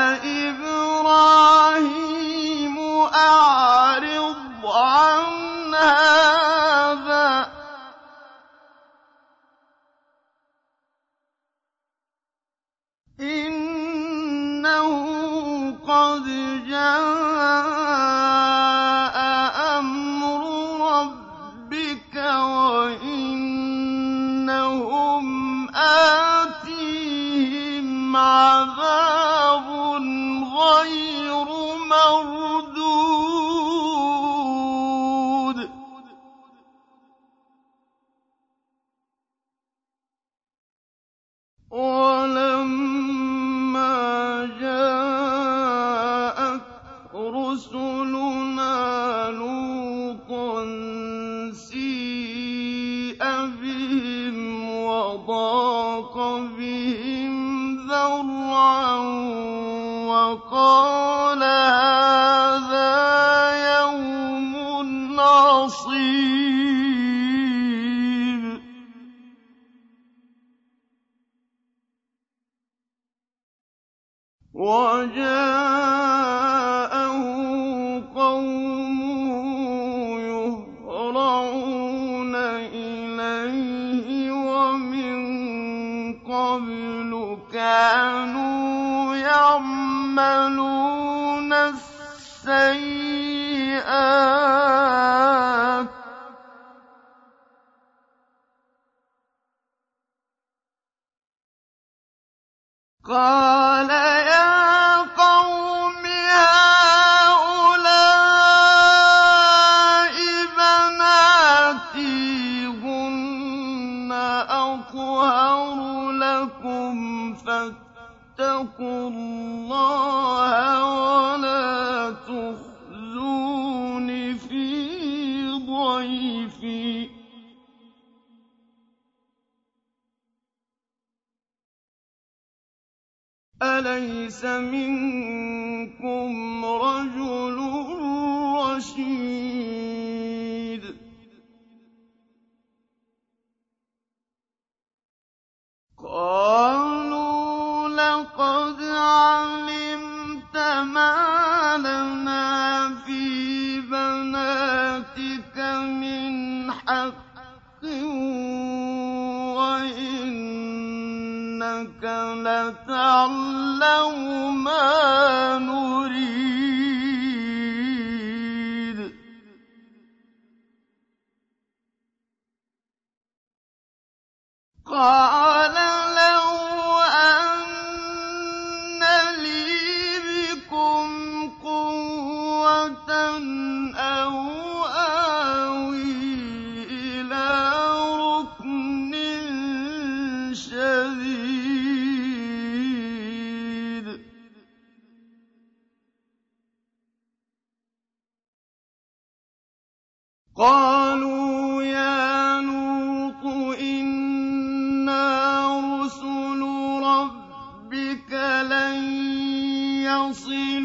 [210.49, 210.76] الْمُسْلِمِينَ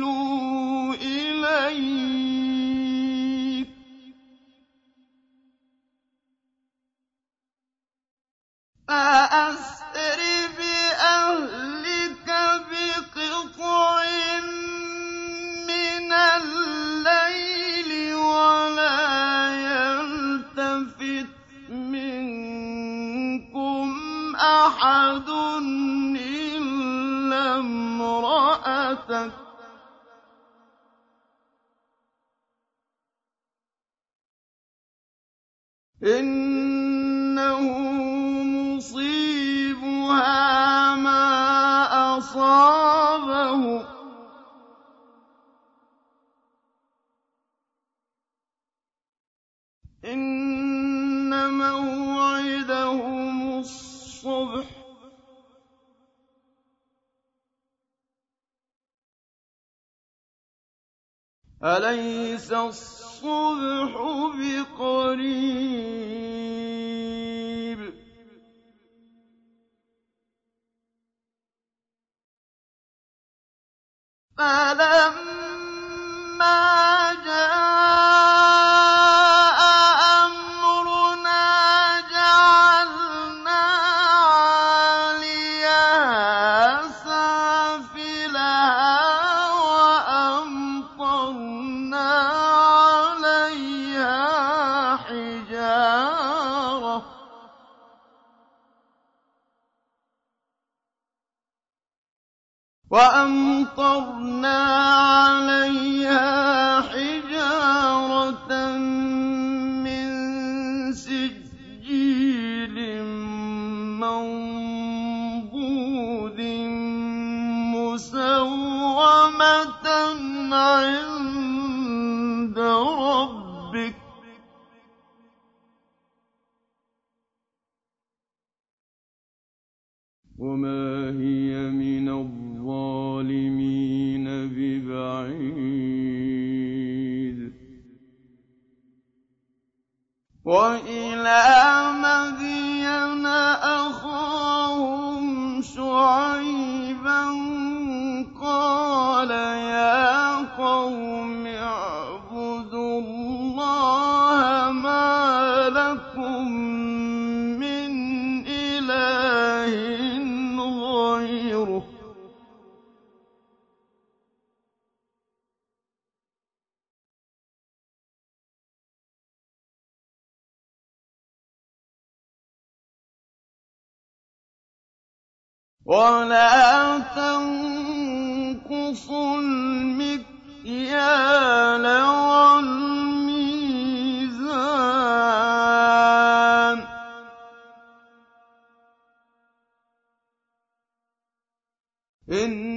[61.63, 63.93] أَلَيْسَ الصُّبْحُ
[64.35, 65.90] بِقَرِيبٍ؟
[192.45, 192.70] إِنِّي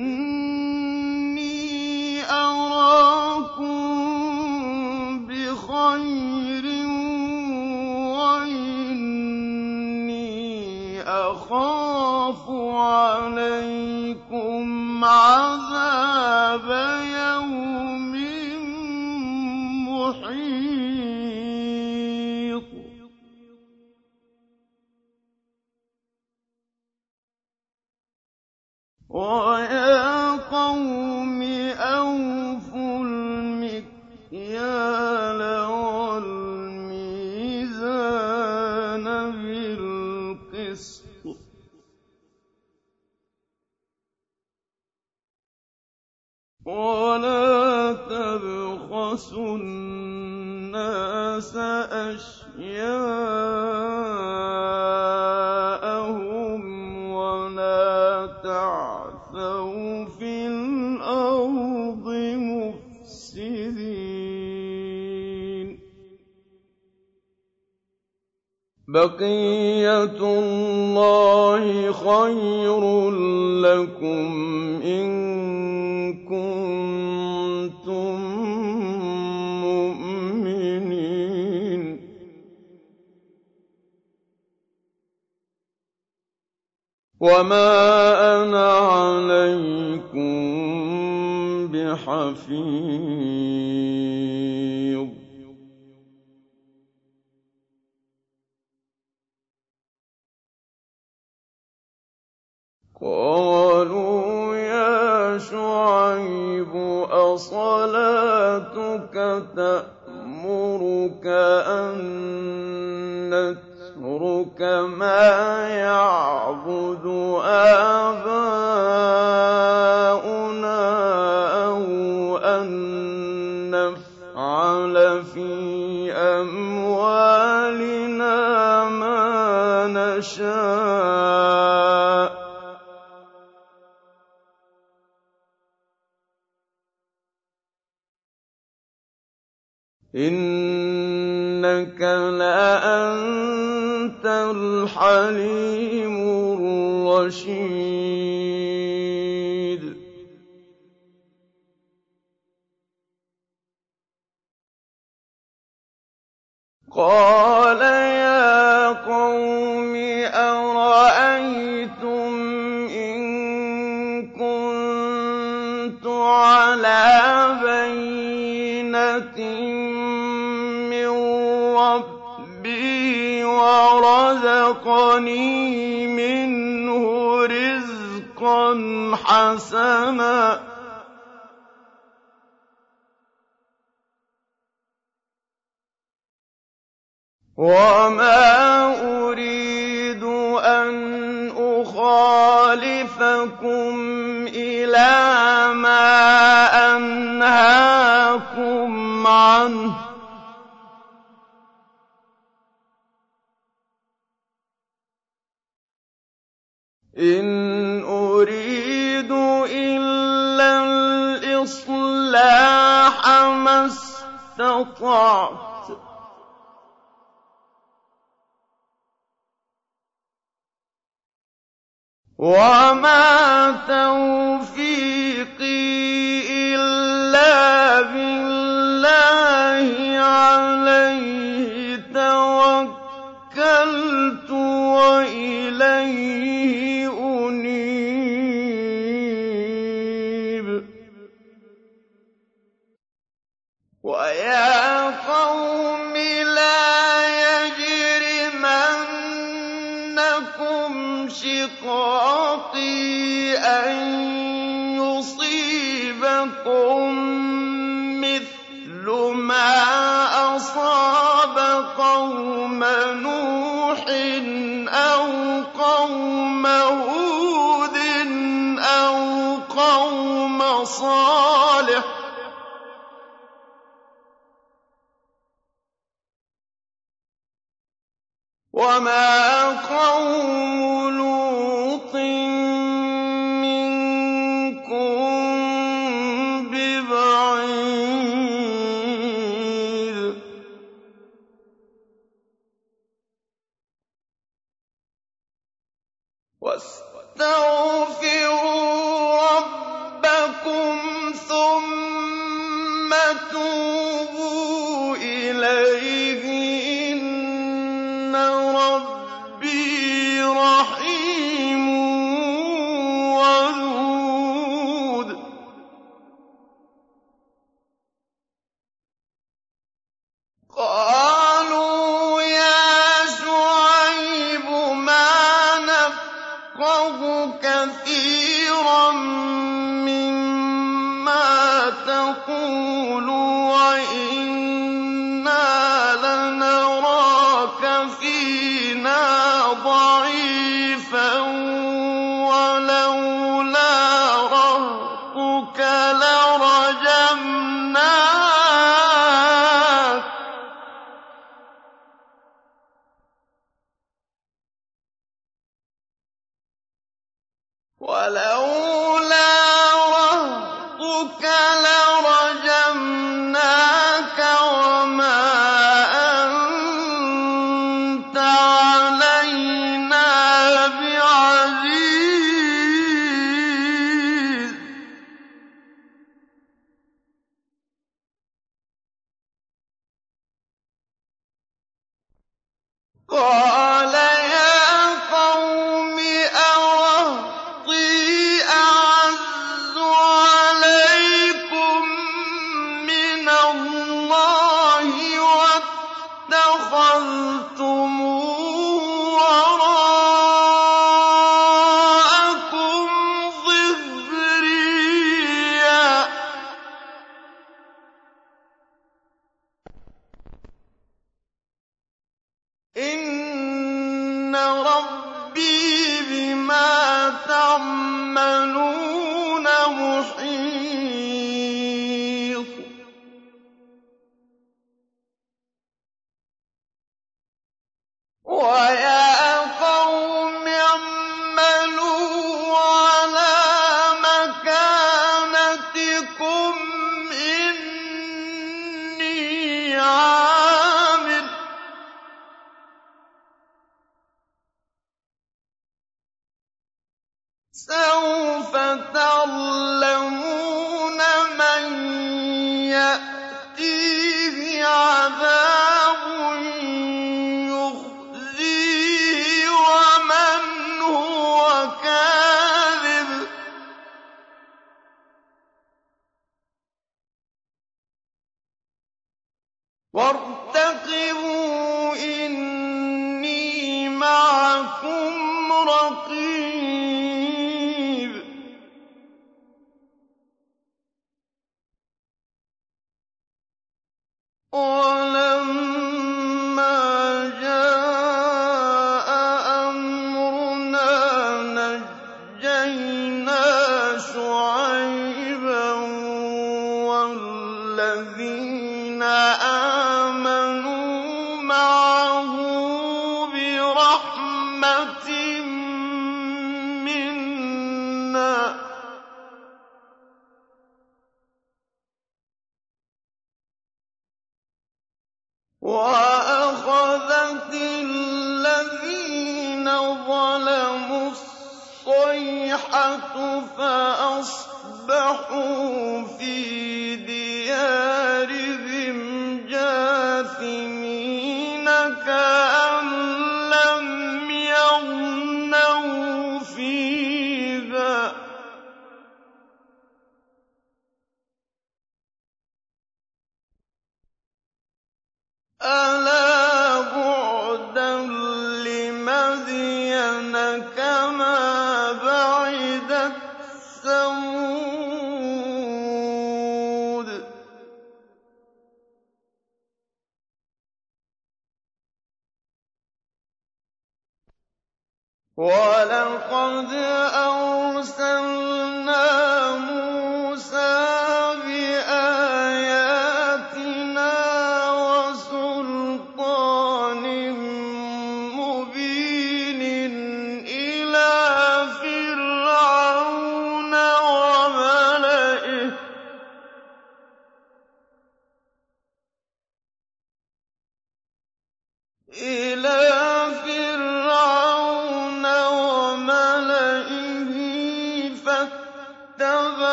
[187.57, 188.51] وَمَا
[189.31, 190.23] أُرِيدُ
[190.59, 190.91] أَنْ
[191.55, 192.75] أُخَالِفَكُمْ
[194.51, 196.17] إِلَىٰ مَا
[196.97, 198.07] أَنْهَاكُمْ
[199.27, 199.97] عَنْهُ ۚ
[207.19, 209.31] إِنْ أُرِيدُ
[209.71, 210.83] إِلَّا
[211.39, 212.19] الْإِصْلَاحَ
[213.47, 215.64] مَا اسْتَطَعْتُ ۚ
[222.45, 225.65] وَمَا تَوْفِيقِي
[226.77, 233.31] إِلَّا بِاللَّهِ ۚ عَلَيْهِ تَوَكَّلْتُ
[235.01, 236.29] وَإِلَيْهِ
[237.49, 238.05] أُنِيبُ
[244.03, 244.94] وَيَا
[253.57, 253.95] أَن
[255.01, 256.75] يُصِيبَكُم
[258.21, 259.75] مِّثْلُ مَا
[260.57, 261.57] أَصَابَ
[261.99, 262.85] قَوْمَ
[263.27, 264.05] نُوحٍ
[264.89, 265.25] أَوْ
[265.79, 267.97] قَوْمَ هُودٍ
[268.79, 269.17] أَوْ
[269.69, 272.07] قَوْمَ صَالِحٍ ۚ.
[278.73, 281.74] وَمَا قَوْمُ لُوطٍ
[283.63, 283.95] مِّنكُم
[286.71, 288.05] بِبَعِيدٍ
[383.35, 383.74] قَالَ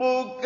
[0.00, 0.44] رَبُّكَ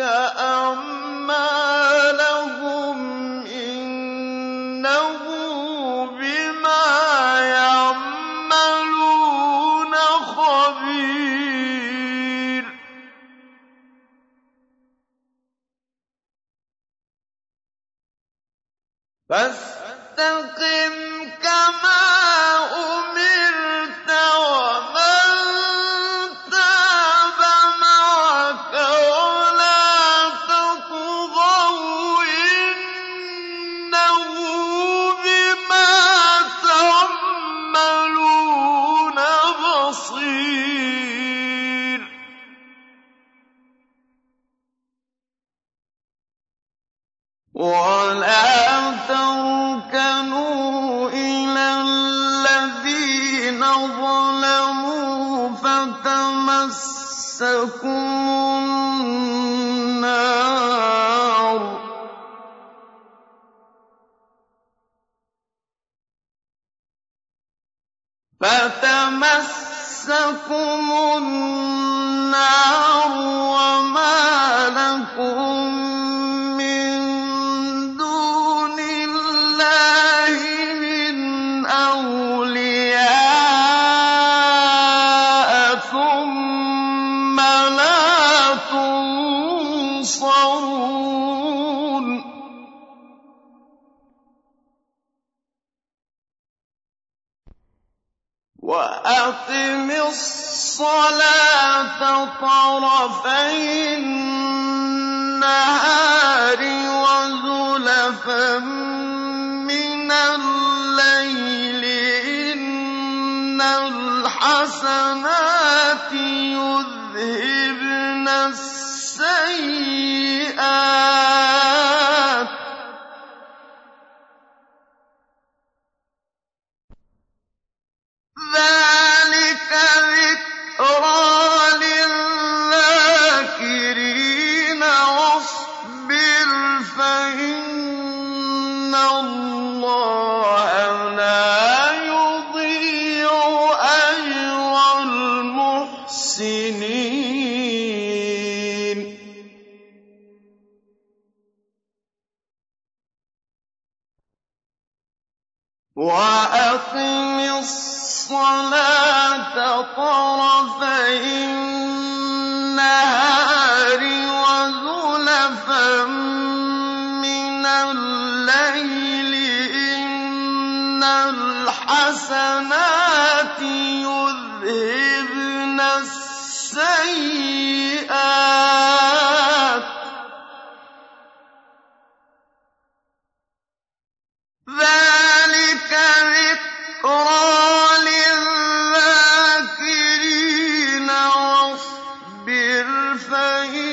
[193.18, 193.87] وَاصْبِرْ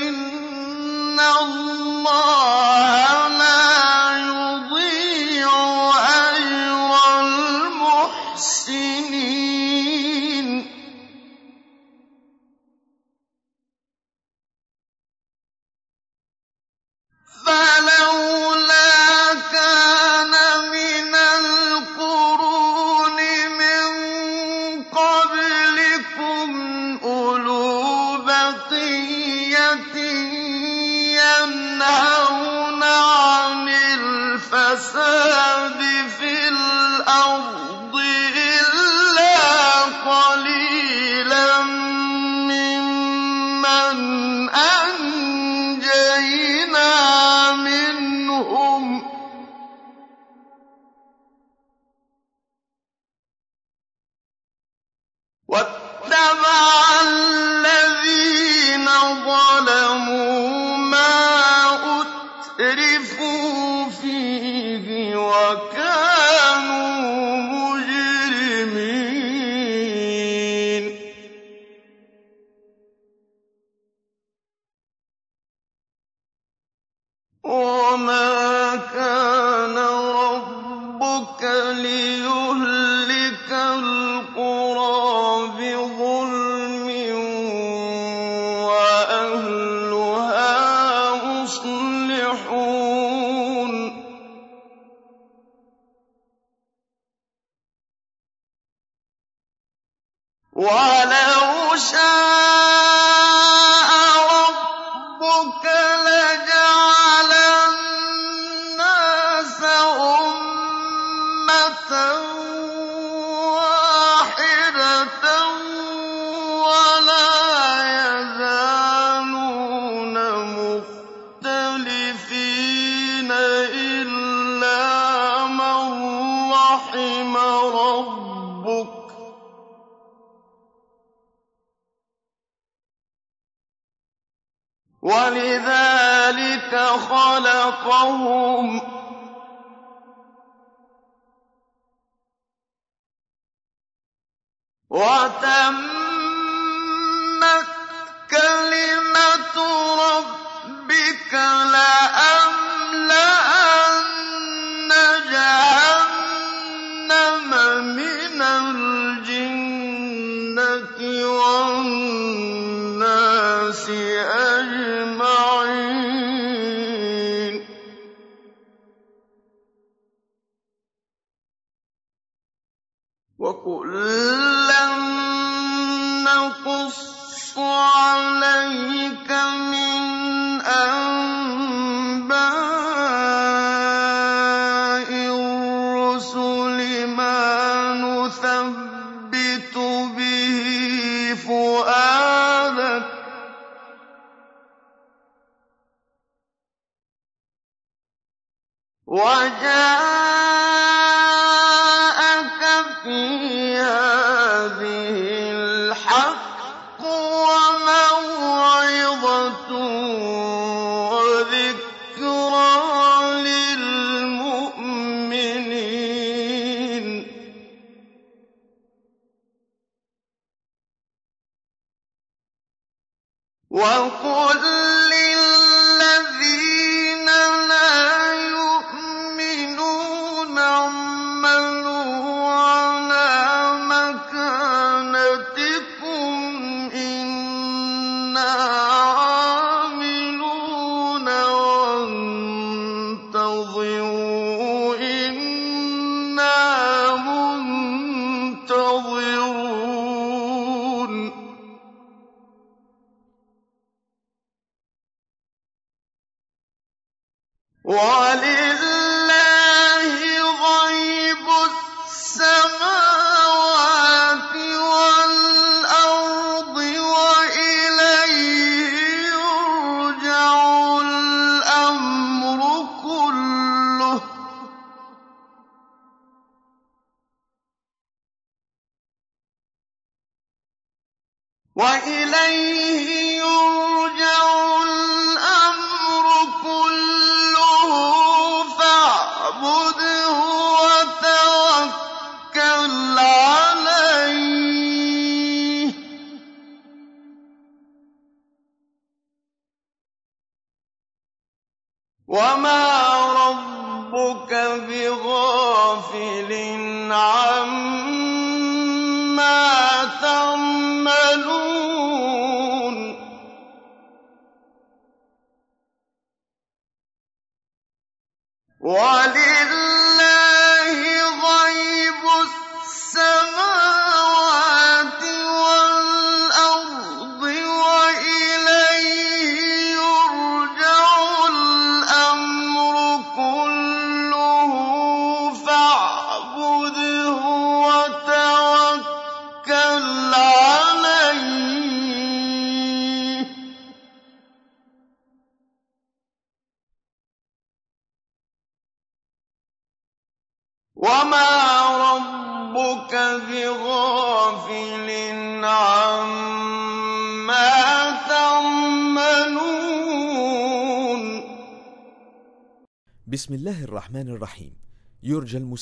[199.16, 200.05] وَجَاءَكَ